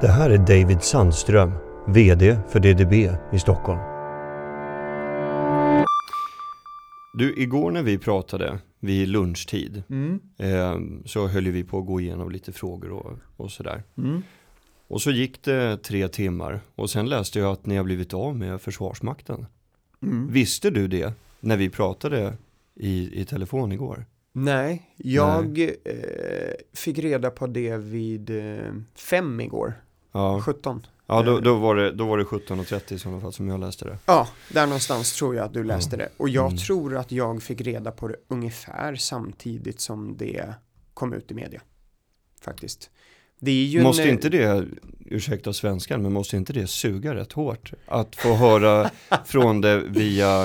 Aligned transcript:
Det 0.00 0.08
här 0.08 0.30
är 0.30 0.38
David 0.38 0.82
Sandström, 0.82 1.52
VD 1.86 2.38
för 2.48 2.60
DDB 2.60 2.92
i 3.32 3.38
Stockholm. 3.38 3.78
Du, 7.14 7.34
igår 7.42 7.70
när 7.70 7.82
vi 7.82 7.98
pratade 7.98 8.58
vid 8.80 9.08
lunchtid 9.08 9.82
Mm. 9.90 10.20
eh, 10.38 10.78
så 11.06 11.26
höll 11.26 11.48
vi 11.48 11.64
på 11.64 11.78
att 11.78 11.86
gå 11.86 12.00
igenom 12.00 12.30
lite 12.30 12.52
frågor 12.52 12.90
och, 12.92 13.12
och 13.36 13.50
sådär. 13.50 13.82
Mm. 13.98 14.22
Och 14.88 15.02
så 15.02 15.10
gick 15.10 15.42
det 15.44 15.76
tre 15.76 16.08
timmar 16.08 16.60
och 16.74 16.90
sen 16.90 17.06
läste 17.08 17.38
jag 17.38 17.52
att 17.52 17.66
ni 17.66 17.76
har 17.76 17.84
blivit 17.84 18.14
av 18.14 18.36
med 18.36 18.60
Försvarsmakten. 18.60 19.46
Mm. 20.02 20.32
Visste 20.32 20.70
du 20.70 20.88
det 20.88 21.12
när 21.40 21.56
vi 21.56 21.70
pratade 21.70 22.32
i, 22.74 23.20
i 23.20 23.24
telefon 23.24 23.72
igår? 23.72 24.04
Nej, 24.32 24.82
jag 24.96 25.58
Eh, 25.58 26.54
fick 26.74 26.98
reda 26.98 27.30
på 27.30 27.46
det 27.46 27.76
vid 27.76 28.30
eh, 28.30 28.72
fem 28.94 29.40
igår, 29.40 29.74
Ja, 30.18 30.40
17. 30.44 30.86
ja 31.06 31.22
då, 31.22 31.40
då, 31.40 31.54
var 31.56 31.76
det, 31.76 31.92
då 31.92 32.06
var 32.06 32.18
det 32.18 32.24
17.30 32.24 32.92
i 32.92 32.98
sådana 32.98 33.20
fall 33.20 33.32
som 33.32 33.48
jag 33.48 33.60
läste 33.60 33.84
det. 33.84 33.98
Ja, 34.06 34.28
där 34.48 34.66
någonstans 34.66 35.12
tror 35.16 35.36
jag 35.36 35.44
att 35.44 35.52
du 35.54 35.64
läste 35.64 35.96
det. 35.96 36.08
Och 36.16 36.28
jag 36.28 36.46
Mm. 36.46 36.56
tror 36.58 36.96
att 36.96 37.12
jag 37.12 37.42
fick 37.42 37.60
reda 37.60 37.90
på 37.90 38.08
det 38.08 38.16
ungefär 38.28 38.94
samtidigt 38.96 39.80
som 39.80 40.16
det 40.16 40.54
kom 40.94 41.12
ut 41.12 41.30
i 41.30 41.34
media. 41.34 41.60
Faktiskt. 42.40 42.90
Måste 43.82 44.02
en, 44.02 44.08
inte 44.08 44.28
det, 44.28 44.64
ursäkta 45.06 45.52
svenskan, 45.52 46.02
men 46.02 46.12
måste 46.12 46.36
inte 46.36 46.52
det 46.52 46.66
suga 46.66 47.14
rätt 47.14 47.32
hårt? 47.32 47.72
Att 47.86 48.16
få 48.16 48.34
höra 48.34 48.90
från 49.26 49.60
det 49.60 49.78
via, 49.78 50.44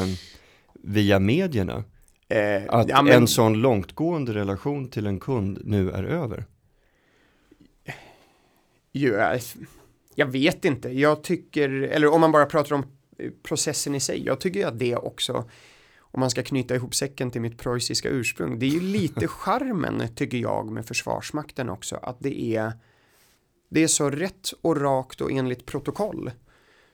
via 0.84 1.20
medierna? 1.20 1.84
eh, 2.30 2.64
Att 2.70 2.90
ja, 2.90 3.02
men- 3.02 3.14
en 3.14 3.28
sån 3.28 3.54
långtgående 3.54 4.34
relation 4.34 4.88
till 4.90 5.08
en 5.08 5.20
kund 5.20 5.60
nu 5.64 5.92
är 5.92 6.04
över? 6.04 6.46
Ju, 8.94 9.16
eh, 9.16 9.42
jag 10.16 10.26
vet 10.26 10.66
inte, 10.66 10.90
jag 10.90 11.24
tycker, 11.24 11.70
eller 11.70 12.08
om 12.08 12.22
man 12.22 12.32
bara 12.32 12.46
pratar 12.46 12.76
om 12.76 12.86
eh, 13.18 13.32
processen 13.44 13.96
i 13.96 14.00
sig, 14.00 14.26
jag 14.26 14.40
tycker 14.40 14.68
att 14.68 14.80
det 14.80 14.96
också, 14.96 15.50
om 16.00 16.20
man 16.20 16.30
ska 16.30 16.44
knyta 16.44 16.76
ihop 16.76 16.96
säcken 16.96 17.32
till 17.32 17.42
mitt 17.42 17.58
preussiska 17.58 18.10
ursprung, 18.10 18.60
det 18.60 18.66
är 18.66 18.70
ju 18.70 18.80
lite 18.92 19.28
charmen 19.28 20.16
tycker 20.16 20.38
jag 20.38 20.72
med 20.72 20.86
Försvarsmakten 20.86 21.70
också, 21.70 21.96
att 21.96 22.18
det 22.20 22.56
är, 22.56 22.72
det 23.70 23.84
är 23.84 23.88
så 23.88 24.10
rätt 24.10 24.54
och 24.62 24.82
rakt 24.82 25.22
och 25.22 25.32
enligt 25.32 25.66
protokoll. 25.66 26.32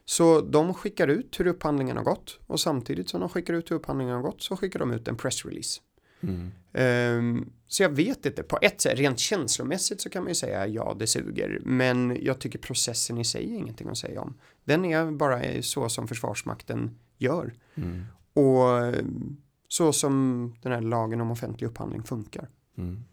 Så 0.05 0.41
de 0.41 0.73
skickar 0.73 1.07
ut 1.07 1.39
hur 1.39 1.47
upphandlingen 1.47 1.97
har 1.97 2.03
gått 2.03 2.39
och 2.47 2.59
samtidigt 2.59 3.09
som 3.09 3.19
de 3.19 3.29
skickar 3.29 3.53
ut 3.53 3.71
hur 3.71 3.75
upphandlingen 3.75 4.15
har 4.15 4.21
gått 4.21 4.41
så 4.41 4.57
skickar 4.57 4.79
de 4.79 4.91
ut 4.91 5.07
en 5.07 5.17
pressrelease. 5.17 5.81
Mm. 6.21 6.51
Ehm, 6.73 7.49
så 7.67 7.83
jag 7.83 7.89
vet 7.89 8.25
inte, 8.25 8.43
på 8.43 8.59
ett 8.61 8.81
sätt, 8.81 8.99
rent 8.99 9.19
känslomässigt 9.19 10.01
så 10.01 10.09
kan 10.09 10.23
man 10.23 10.29
ju 10.29 10.35
säga 10.35 10.67
ja, 10.67 10.95
det 10.99 11.07
suger. 11.07 11.61
Men 11.65 12.17
jag 12.21 12.39
tycker 12.39 12.59
processen 12.59 13.17
i 13.17 13.25
sig 13.25 13.53
är 13.53 13.57
ingenting 13.57 13.89
att 13.89 13.97
säga 13.97 14.21
om. 14.21 14.33
Den 14.63 14.85
är 14.85 15.11
bara 15.11 15.61
så 15.61 15.89
som 15.89 16.07
Försvarsmakten 16.07 16.99
gör. 17.17 17.53
Mm. 17.75 18.05
Och 18.33 18.95
så 19.67 19.93
som 19.93 20.53
den 20.61 20.71
här 20.71 20.81
lagen 20.81 21.21
om 21.21 21.31
offentlig 21.31 21.67
upphandling 21.67 22.03
funkar. 22.03 22.49
Mm. 22.77 23.03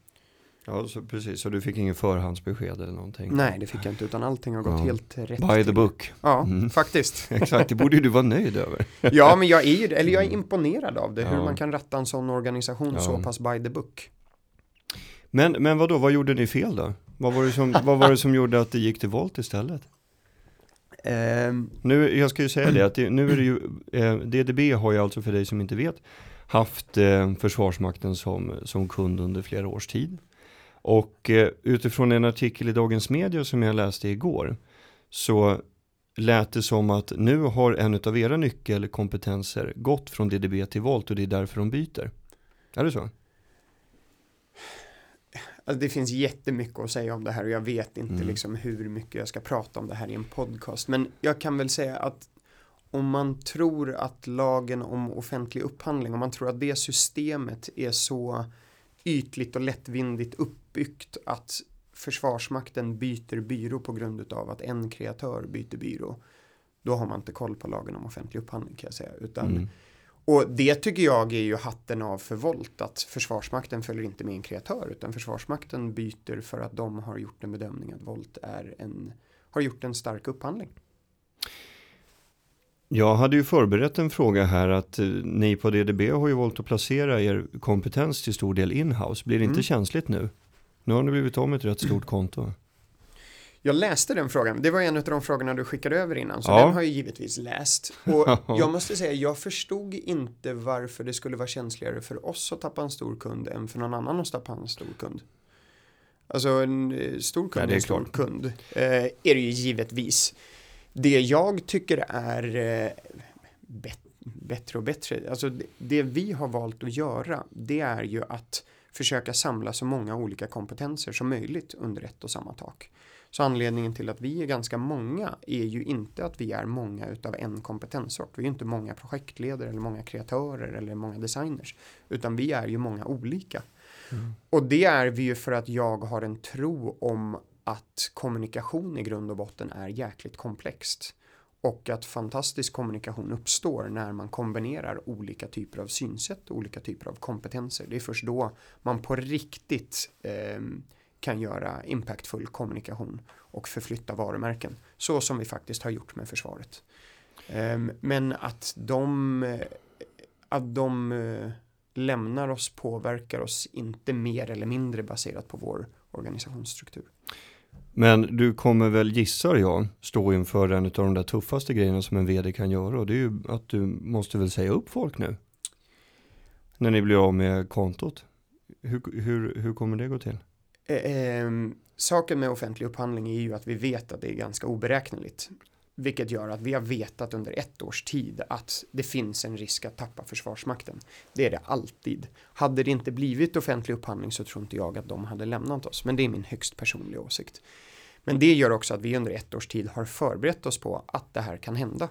Ja, 0.67 0.89
så 0.89 1.03
precis. 1.03 1.41
Så 1.41 1.49
du 1.51 1.61
fick 1.61 1.77
ingen 1.77 1.95
förhandsbesked 1.95 2.81
eller 2.81 2.93
någonting? 2.93 3.31
Nej, 3.35 3.57
det 3.61 3.67
fick 3.67 3.85
jag 3.85 3.93
inte, 3.93 4.05
utan 4.05 4.23
allting 4.23 4.55
har 4.55 4.63
gått 4.63 4.79
Ja. 4.79 4.85
helt 4.85 5.19
rätt 5.19 5.49
By 5.49 5.65
the 5.65 5.73
book. 5.73 6.13
Ja, 6.21 6.43
Mm. 6.43 6.71
faktiskt. 6.71 7.27
Exakt, 7.33 7.69
det 7.69 7.75
borde 7.75 7.97
ju 7.97 8.03
du 8.03 8.09
vara 8.09 8.23
nöjd 8.23 8.57
över. 8.57 8.85
Ja, 9.01 9.37
men 9.37 9.49
jag 9.49 9.61
är 9.65 9.77
ju, 9.77 9.87
eller 9.87 10.13
jag 10.13 10.25
är 10.25 10.31
imponerad 10.33 10.99
av 10.99 11.15
det, 11.15 11.25
hur 11.25 11.37
Ja. 11.37 11.45
man 11.45 11.57
kan 11.57 11.73
ratta 11.73 11.99
en 11.99 12.07
sån 12.07 12.31
organisation 12.31 12.95
Ja. 12.95 13.01
så 13.01 13.19
pass 13.19 13.41
by 13.41 13.63
the 13.63 13.71
book. 13.71 14.11
Men, 15.31 15.53
men 15.53 15.79
vad 15.79 15.89
då, 15.89 15.99
vad 15.99 16.13
gjorde 16.13 16.35
ni 16.35 16.47
fel 16.47 16.77
då? 16.77 16.93
Vad 17.19 17.33
var, 17.35 17.45
det 17.45 17.53
som, 17.53 17.73
vad 17.85 17.99
var 17.99 18.11
det 18.11 18.17
som 18.17 18.35
gjorde 18.35 18.61
att 18.61 18.71
det 18.73 18.79
gick 18.79 19.01
till 19.01 19.09
volt 19.09 19.39
istället? 19.39 19.83
Ehm, 21.05 21.71
Nu, 21.83 22.19
jag 22.19 22.31
ska 22.31 22.43
ju 22.43 22.49
säga 22.49 22.71
det, 22.71 22.83
att 22.83 22.95
det, 22.95 23.11
nu 23.11 23.31
är 23.31 23.37
det 23.37 23.43
ju, 23.43 23.59
eh, 23.93 24.15
DDB 24.17 24.73
har 24.75 24.93
ju 24.93 24.99
alltså 24.99 25.23
för 25.23 25.33
dig 25.33 25.47
som 25.47 25.61
inte 25.61 25.75
vet 25.77 25.97
haft 26.47 26.97
eh, 26.97 27.35
Försvarsmakten 27.35 28.17
som, 28.17 28.53
som 28.65 28.89
kund 28.89 29.21
under 29.21 29.43
flera 29.43 29.69
års 29.69 29.87
tid. 29.87 30.19
Och 30.87 31.31
eh, 31.31 31.49
utifrån 31.63 32.13
en 32.13 32.25
artikel 32.25 32.69
i 32.69 32.73
Dagens 32.73 33.11
Media 33.11 33.45
som 33.45 33.63
jag 33.63 33.75
läste 33.77 34.09
igår 34.09 34.57
så 35.11 35.61
lät 36.17 36.53
det 36.53 36.63
som 36.63 36.91
att 36.91 37.13
nu 37.17 37.39
har 37.39 37.73
en 37.73 38.01
av 38.05 38.19
era 38.19 38.37
nyckelkompetenser 38.37 39.73
gått 39.77 40.11
från 40.11 40.29
DDB 40.29 40.71
till 40.71 40.81
Volt 40.81 41.11
och 41.11 41.17
det 41.17 41.23
är 41.23 41.27
därför 41.27 41.59
de 41.61 41.71
byter. 41.71 42.11
Är 42.75 42.85
det 42.85 42.93
så? 42.93 43.09
Alltså 45.65 45.81
det 45.81 45.89
finns 45.89 46.11
jättemycket 46.11 46.79
att 46.79 46.91
säga 46.91 47.15
om 47.15 47.25
det 47.25 47.33
här 47.33 47.45
och 47.45 47.51
jag 47.51 47.61
vet 47.61 47.97
inte 47.97 48.15
Mm. 48.15 48.27
liksom 48.27 48.55
hur 48.55 48.89
mycket 48.89 49.15
jag 49.15 49.29
ska 49.29 49.41
prata 49.41 49.81
om 49.81 49.87
det 49.89 49.95
här 49.95 50.09
i 50.09 50.15
en 50.15 50.25
podcast. 50.25 50.89
Men 50.89 51.13
jag 51.21 51.41
kan 51.41 51.59
väl 51.59 51.69
säga 51.69 51.97
att 51.97 52.29
om 52.91 53.07
man 53.09 53.39
tror 53.41 53.95
att 53.95 54.27
lagen 54.27 54.83
om 54.83 55.13
offentlig 55.13 55.63
upphandling, 55.63 56.15
om 56.15 56.21
man 56.21 56.31
tror 56.31 56.49
att 56.49 56.61
det 56.61 56.77
systemet 56.77 57.69
är 57.77 57.91
så 57.91 58.45
ytligt 59.07 59.57
och 59.57 59.63
lättvindigt 59.63 60.35
uppbyggt 60.35 61.17
att 61.27 61.61
Försvarsmakten 61.93 62.99
byter 62.99 63.41
byrå 63.41 63.81
på 63.81 63.93
grund 63.93 64.33
av 64.33 64.51
att 64.51 64.61
en 64.61 64.91
kreatör 64.91 65.47
byter 65.47 65.77
byrå. 65.77 66.23
Då 66.83 66.95
har 66.95 67.07
man 67.07 67.21
inte 67.21 67.33
koll 67.33 67.57
på 67.57 67.69
lagen 67.69 67.97
om 67.97 68.07
offentlig 68.07 68.41
upphandling 68.41 68.77
kan 68.77 68.87
jag 68.87 68.95
säga. 68.95 69.13
Utan 69.21 69.47
Mm. 69.47 69.69
och 70.25 70.51
det 70.51 70.75
tycker 70.75 71.03
jag 71.03 71.33
är 71.33 71.43
ju 71.43 71.57
hatten 71.57 72.03
av 72.03 72.19
för 72.19 72.37
Volt 72.37 72.81
att 72.81 73.03
Försvarsmakten 73.03 73.83
följer 73.83 74.05
inte 74.05 74.25
med 74.25 74.35
en 74.35 74.43
kreatör 74.43 74.89
utan 74.91 75.13
Försvarsmakten 75.13 75.95
byter 75.95 76.41
för 76.41 76.61
att 76.61 76.77
de 76.77 76.99
har 76.99 77.19
gjort 77.19 77.45
en 77.45 77.53
bedömning 77.53 77.93
att 77.93 78.03
Volt 78.03 78.39
är 78.43 78.75
en, 78.79 79.13
har 79.51 79.61
gjort 79.61 79.85
en 79.85 79.95
stark 79.95 80.29
upphandling. 80.29 80.69
Jag 82.89 83.15
hade 83.17 83.37
ju 83.37 83.45
förberett 83.45 83.99
en 83.99 84.11
fråga 84.11 84.45
här 84.45 84.69
att 84.69 84.99
eh, 84.99 85.07
ni 85.25 85.57
på 85.57 85.71
DDB 85.71 86.01
har 86.11 86.29
ju 86.29 86.35
valt 86.35 86.61
att 86.61 86.67
placera 86.67 87.23
er 87.23 87.45
kompetens 87.61 88.23
till 88.23 88.35
stor 88.35 88.55
del 88.55 88.73
inhouse. 88.73 89.23
Blir 89.27 89.39
det 89.39 89.45
inte 89.45 89.53
Mm. 89.55 89.63
känsligt 89.63 90.09
nu? 90.09 90.29
Nu 90.85 90.95
har 90.95 91.03
ni 91.03 91.11
blivit 91.11 91.39
av 91.39 91.49
med 91.49 91.57
ett 91.57 91.65
rätt 91.65 91.81
stort 91.81 92.05
konto. 92.07 92.53
Jag 93.63 93.75
läste 93.77 94.15
den 94.15 94.29
frågan, 94.29 94.63
det 94.63 94.71
var 94.71 94.81
en 94.81 94.97
av 94.97 95.03
de 95.05 95.23
frågorna 95.23 95.55
du 95.55 95.65
skickade 95.65 95.97
över 95.99 96.15
innan 96.15 96.43
så 96.43 96.51
Ja. 96.51 96.65
den 96.65 96.75
har 96.75 96.81
jag 96.83 96.91
givetvis 96.91 97.39
läst. 97.39 97.93
Och 98.05 98.29
jag 98.59 98.73
måste 98.73 98.97
säga, 98.97 99.13
jag 99.13 99.39
förstod 99.39 99.95
inte 99.95 100.55
varför 100.55 101.05
det 101.05 101.13
skulle 101.15 101.37
vara 101.37 101.49
känsligare 101.49 102.01
för 102.01 102.27
oss 102.27 102.53
att 102.53 102.61
tappa 102.61 102.83
en 102.83 102.91
stor 102.91 103.17
kund 103.17 103.49
än 103.49 103.69
för 103.69 103.79
någon 103.79 103.95
annan 103.95 104.21
att 104.21 104.33
tappa 104.33 104.53
en 104.53 104.69
stor 104.69 104.87
kund. 104.99 105.21
Alltså 106.29 106.49
en 106.49 106.93
eh, 106.93 107.19
stor 107.19 107.49
kund 107.49 107.67
Nej, 107.67 107.73
är 107.73 107.77
en 107.77 107.83
stor 107.83 108.05
kund. 108.13 108.47
Eh, 108.71 108.83
är 109.05 109.11
det 109.35 109.41
ju 109.41 109.51
givetvis. 109.51 110.35
Det 110.99 111.21
jag 111.21 111.67
tycker 111.67 112.05
är 112.09 112.57
eh, 112.57 112.91
bet- 113.61 114.09
bättre 114.25 114.79
och 114.79 114.85
bättre, 114.85 115.31
alltså 115.31 115.51
det, 115.51 115.67
det 115.79 116.03
vi 116.03 116.33
har 116.33 116.49
valt 116.49 116.85
att 116.85 116.97
göra, 116.97 117.45
det 117.51 117.81
är 117.81 118.03
ju 118.03 118.23
att 118.29 118.65
försöka 118.93 119.33
samla 119.33 119.73
så 119.73 119.85
många 119.85 120.17
olika 120.17 120.47
kompetenser 120.47 121.13
som 121.13 121.29
möjligt 121.29 121.75
under 121.75 122.03
ett 122.03 122.25
och 122.25 122.31
samma 122.31 122.53
tak. 122.53 122.91
Så 123.31 123.43
anledningen 123.43 123.95
till 123.95 124.09
att 124.09 124.21
vi 124.21 124.43
är 124.43 124.47
ganska 124.47 124.79
många 124.79 125.35
är 125.47 125.65
ju 125.65 125.83
inte 125.83 126.25
att 126.25 126.41
vi 126.41 126.53
är 126.53 126.65
många 126.65 127.07
utav 127.07 127.35
en 127.39 127.61
kompetenssort. 127.61 128.33
Vi 128.35 128.41
är 128.41 128.45
ju 128.45 128.53
inte 128.53 128.65
många 128.65 128.95
projektledare 128.95 129.69
eller 129.69 129.81
många 129.81 130.03
kreatörer 130.03 130.73
eller 130.73 130.95
många 130.95 131.19
designers. 131.19 131.75
Utan 132.09 132.37
vi 132.37 132.53
är 132.53 132.69
ju 132.69 132.79
många 132.79 133.05
olika. 133.05 133.63
Och 134.51 134.63
det 134.63 134.85
är 134.85 135.07
vi 135.07 135.23
ju 135.23 135.35
för 135.35 135.53
att 135.53 135.69
jag 135.69 135.97
har 136.05 136.23
en 136.23 136.37
tro 136.37 136.97
om 137.01 137.37
att 137.67 138.11
kommunikation 138.15 138.99
i 138.99 139.03
grund 139.03 139.31
och 139.31 139.37
botten 139.37 139.73
är 139.73 139.89
jäkligt 139.89 140.37
komplext. 140.37 141.15
Och 141.61 141.91
att 141.91 142.05
fantastisk 142.05 142.73
kommunikation 142.73 143.33
uppstår 143.33 143.89
när 143.89 144.13
man 144.13 144.29
kombinerar 144.29 145.09
olika 145.09 145.49
typer 145.49 145.79
av 145.79 145.87
synsätt, 145.87 146.51
och 146.51 146.57
olika 146.57 146.81
typer 146.81 147.09
av 147.09 147.15
kompetenser. 147.15 147.87
Det 147.89 147.97
är 147.97 148.01
först 148.01 148.27
då 148.27 148.57
man 148.83 149.03
på 149.03 149.17
riktigt 149.17 150.11
eh, 150.23 150.61
kan 151.21 151.41
göra 151.41 151.85
impactfull 151.85 152.47
kommunikation 152.47 153.21
och 153.31 153.69
förflytta 153.69 154.15
varumärken. 154.15 154.77
Så 154.97 155.21
som 155.21 155.39
vi 155.39 155.45
faktiskt 155.45 155.83
har 155.83 155.91
gjort 155.91 156.17
med 156.17 156.29
försvaret. 156.29 156.83
Eh, 157.47 157.79
men 158.01 158.33
att 158.33 158.75
de, 158.77 159.43
eh, 159.43 159.61
att 160.49 160.75
de 160.75 161.13
eh, 161.13 161.51
lämnar 161.95 162.49
oss 162.49 162.69
påverkar 162.69 163.41
oss 163.41 163.69
inte 163.73 164.13
mer 164.13 164.51
eller 164.51 164.67
mindre 164.67 165.03
baserat 165.03 165.49
på 165.49 165.57
vår 165.57 165.89
organisationsstruktur. 166.11 167.05
Men 167.99 168.37
du 168.37 168.55
kommer 168.55 168.89
väl, 168.89 169.13
gissar 169.13 169.57
jag, 169.57 169.87
stå 170.01 170.33
inför 170.33 170.69
en 170.69 170.85
av 170.85 170.91
de 170.91 171.15
där 171.15 171.23
tuffaste 171.23 171.75
grejerna 171.75 172.03
som 172.03 172.17
en 172.17 172.27
vd 172.27 172.53
kan 172.53 172.71
göra. 172.71 173.01
Och 173.01 173.07
det 173.07 173.13
är 173.13 173.17
ju 173.17 173.33
att 173.49 173.69
du 173.69 173.81
måste 174.01 174.39
väl 174.39 174.51
säga 174.51 174.71
upp 174.71 174.89
folk 174.89 175.19
nu. 175.19 175.37
När 176.79 176.91
ni 176.91 177.03
blir 177.03 177.27
av 177.27 177.35
med 177.35 177.69
kontot. 177.69 178.25
Hur, 178.83 179.21
hur, 179.21 179.55
hur 179.55 179.75
kommer 179.75 179.97
det 179.97 180.09
gå 180.09 180.19
till? 180.19 180.39
Eh, 180.87 180.97
eh, 180.97 181.51
saken 181.97 182.41
med 182.41 182.51
offentlig 182.51 182.87
upphandling 182.87 183.29
är 183.29 183.41
ju 183.41 183.55
att 183.55 183.67
vi 183.67 183.75
vet 183.75 184.13
att 184.13 184.21
det 184.21 184.31
är 184.31 184.35
ganska 184.35 184.67
oberäkneligt. 184.67 185.51
Vilket 185.95 186.31
gör 186.31 186.49
att 186.49 186.61
vi 186.61 186.73
har 186.73 186.81
vetat 186.81 187.35
under 187.35 187.59
ett 187.59 187.83
års 187.83 188.03
tid 188.03 188.41
att 188.49 188.85
det 188.91 189.03
finns 189.03 189.45
en 189.45 189.57
risk 189.57 189.85
att 189.85 189.97
tappa 189.97 190.25
Försvarsmakten. 190.25 191.01
Det 191.33 191.47
är 191.47 191.51
det 191.51 191.61
alltid. 191.65 192.27
Hade 192.43 192.83
det 192.83 192.91
inte 192.91 193.11
blivit 193.11 193.57
offentlig 193.57 193.95
upphandling 193.95 194.33
så 194.33 194.45
tror 194.45 194.65
inte 194.65 194.77
jag 194.77 194.99
att 194.99 195.09
de 195.09 195.25
hade 195.25 195.45
lämnat 195.45 195.87
oss. 195.87 196.05
Men 196.05 196.17
det 196.17 196.25
är 196.25 196.29
min 196.29 196.45
högst 196.45 196.77
personliga 196.77 197.21
åsikt. 197.21 197.63
Men 198.27 198.39
det 198.39 198.55
gör 198.55 198.71
också 198.71 198.95
att 198.95 199.01
vi 199.01 199.17
under 199.17 199.33
ett 199.33 199.55
års 199.55 199.69
tid 199.69 199.89
har 199.89 200.05
förberett 200.05 200.67
oss 200.67 200.79
på 200.79 201.05
att 201.07 201.35
det 201.35 201.41
här 201.41 201.57
kan 201.57 201.77
hända. 201.77 202.09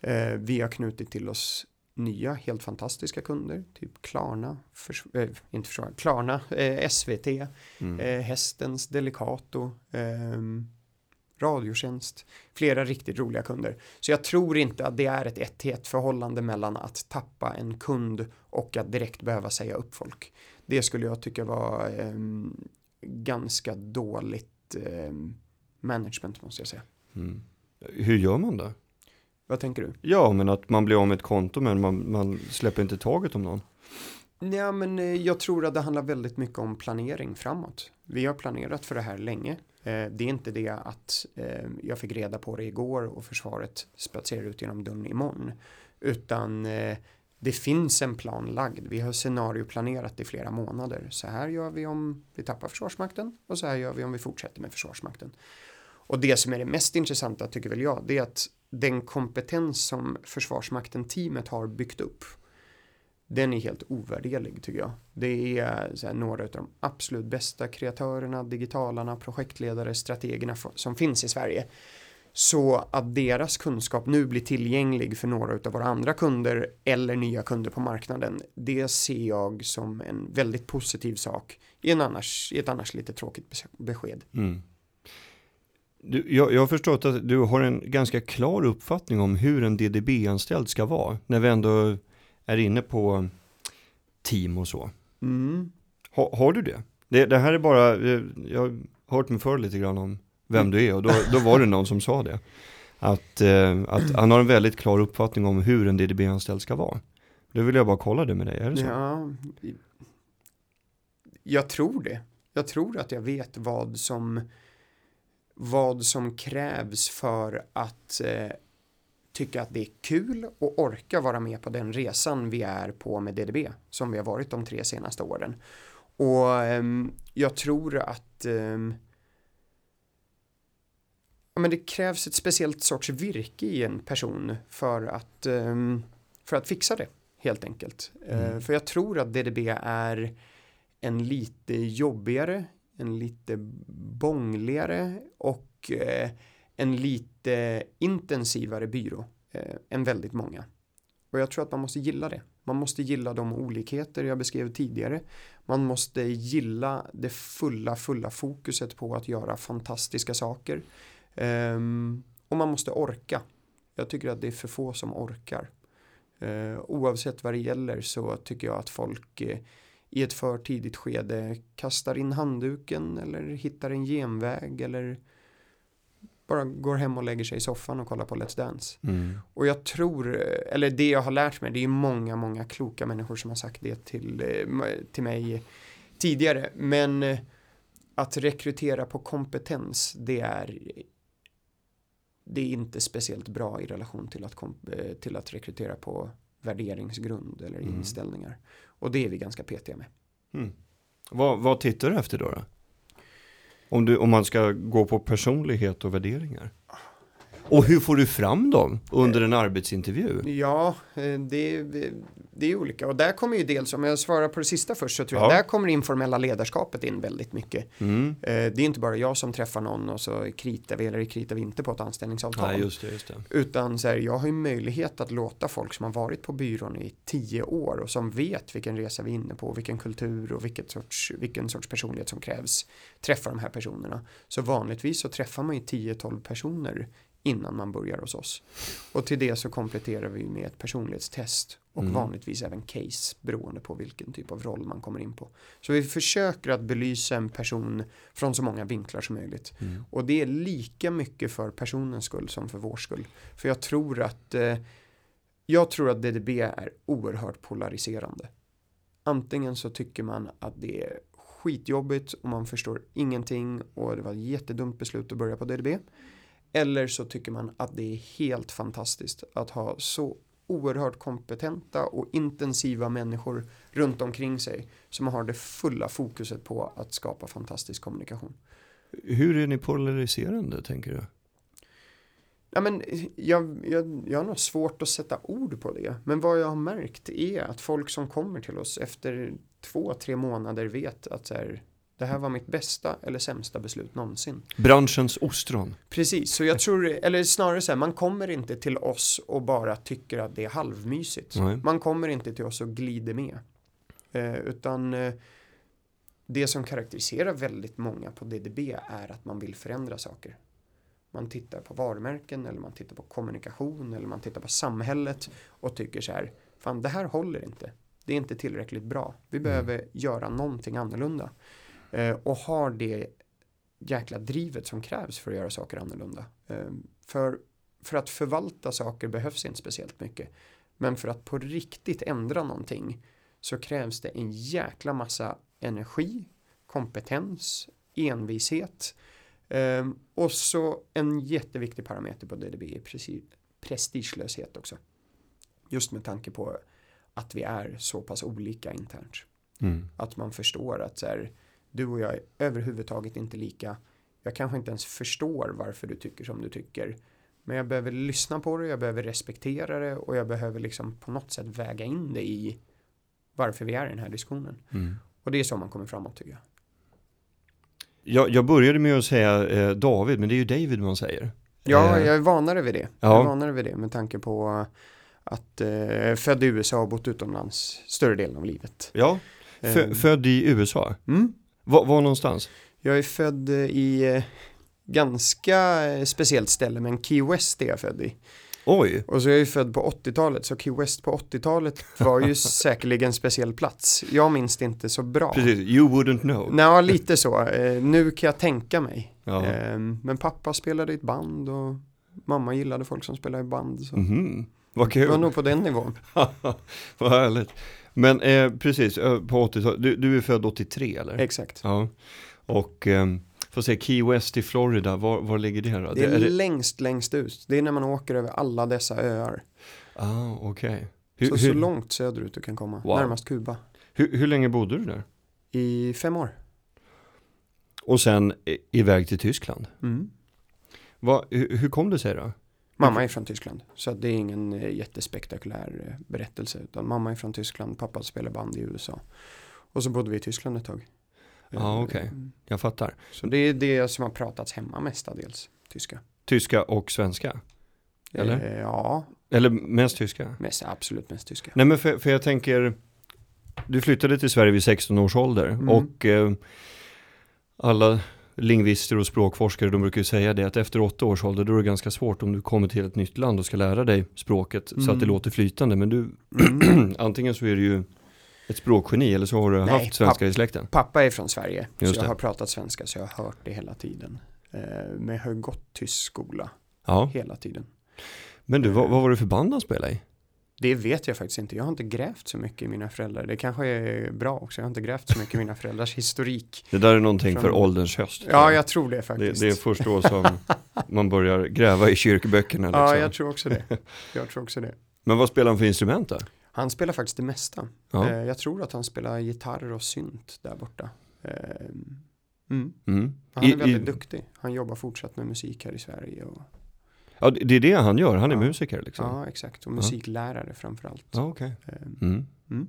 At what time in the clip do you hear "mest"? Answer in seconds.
56.64-56.96, 449.70-450.16, 450.58-450.82, 451.30-451.48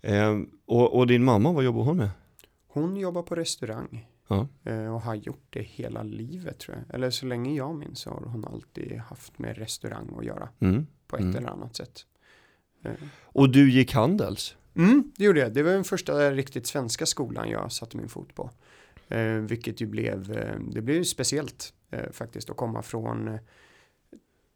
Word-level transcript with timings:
Eh, 0.00 0.46
och, 0.66 0.96
och 0.98 1.06
din 1.06 1.24
mamma, 1.24 1.52
vad 1.52 1.64
jobbar 1.64 1.82
hon 1.84 1.96
med? 1.96 2.10
Hon 2.68 2.96
jobbar 2.96 3.22
på 3.22 3.34
restaurang. 3.34 4.08
Ja. 4.28 4.48
Eh, 4.64 4.94
och 4.94 5.00
har 5.00 5.14
gjort 5.14 5.46
det 5.50 5.62
hela 5.62 6.02
livet 6.02 6.58
tror 6.58 6.76
jag. 6.76 6.94
Eller 6.94 7.10
så 7.10 7.26
länge 7.26 7.54
jag 7.56 7.74
minns 7.76 7.98
så 8.00 8.10
har 8.10 8.20
hon 8.20 8.44
alltid 8.44 8.98
haft 8.98 9.38
med 9.38 9.58
restaurang 9.58 10.14
att 10.18 10.24
göra. 10.24 10.48
Mm. 10.60 10.86
På 11.06 11.16
ett 11.16 11.22
Mm. 11.22 11.36
eller 11.36 11.48
annat 11.48 11.76
sätt. 11.76 12.00
Eh, 12.84 12.90
Och 13.22 13.50
du 13.50 13.70
gick 13.70 13.92
Handels? 13.92 14.56
Mm, 14.76 15.12
det 15.16 15.24
gjorde 15.24 15.40
jag. 15.40 15.54
Det 15.54 15.62
var 15.62 15.70
den 15.72 15.84
första 15.84 16.30
riktigt 16.30 16.66
svenska 16.66 17.06
skolan 17.06 17.48
jag 17.50 17.72
satte 17.72 17.96
min 17.96 18.08
fot 18.08 18.34
på. 18.34 18.50
Vilket 19.40 19.80
ju 19.80 19.86
blev, 19.86 20.28
det 20.70 20.82
blev 20.82 20.96
ju 20.96 21.04
speciellt 21.04 21.72
faktiskt 22.12 22.50
att 22.50 22.56
komma 22.56 22.82
från 22.82 23.28
eh, 23.28 23.40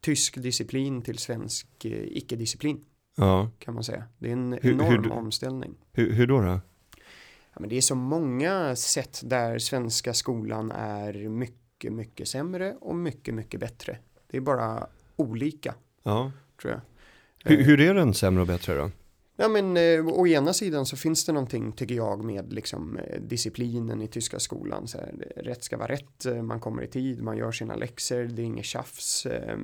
tysk 0.01 0.37
disciplin 0.41 1.01
till 1.01 1.17
svensk 1.17 1.85
eh, 1.85 1.91
icke-disciplin 2.03 2.85
Ja. 3.15 3.49
kan 3.59 3.73
man 3.73 3.83
säga. 3.83 4.03
Det 4.17 4.27
är 4.29 4.33
en 4.33 4.59
hur 4.61 4.71
enorm 4.71 5.01
du- 5.03 5.09
omställning. 5.09 5.75
Hur, 5.91 6.13
hur 6.13 6.27
då? 6.27 6.41
då? 6.41 6.59
Ja, 7.53 7.59
men 7.59 7.69
det 7.69 7.77
är 7.77 7.81
så 7.81 7.95
många 7.95 8.75
sätt 8.75 9.21
där 9.25 9.59
svenska 9.59 10.13
skolan 10.13 10.71
är 10.71 11.13
mycket, 11.29 11.93
mycket 11.93 12.27
sämre 12.27 12.75
och 12.81 12.95
mycket, 12.95 13.33
mycket 13.33 13.59
bättre. 13.59 13.97
Det 14.27 14.37
är 14.37 14.41
bara 14.41 14.87
olika 15.15 15.75
Ja. 16.03 16.31
tror 16.61 16.73
jag. 16.73 16.81
Hur, 17.43 17.59
Eh, 17.59 17.65
hur 17.65 17.79
är 17.81 17.93
den 17.93 18.13
sämre 18.13 18.41
och 18.41 18.47
bättre 18.47 18.75
då? 18.75 18.91
Ja 19.41 19.47
men 19.47 19.77
eh, 19.77 20.07
å 20.07 20.27
ena 20.27 20.53
sidan 20.53 20.85
så 20.85 20.97
finns 20.97 21.25
det 21.25 21.31
någonting 21.31 21.71
tycker 21.71 21.95
jag 21.95 22.23
med 22.23 22.53
liksom 22.53 22.97
eh, 22.97 23.21
disciplinen 23.21 24.01
i 24.01 24.07
tyska 24.07 24.39
skolan. 24.39 24.87
Så 24.87 24.97
här, 24.97 25.33
rätt 25.35 25.63
ska 25.63 25.77
vara 25.77 25.91
rätt, 25.91 26.25
eh, 26.25 26.41
man 26.41 26.59
kommer 26.59 26.83
i 26.83 26.87
tid, 26.87 27.23
man 27.23 27.37
gör 27.37 27.51
sina 27.51 27.75
läxor, 27.75 28.23
det 28.23 28.41
är 28.41 28.45
inget 28.45 28.65
tjafs. 28.65 29.25
Eh, 29.25 29.57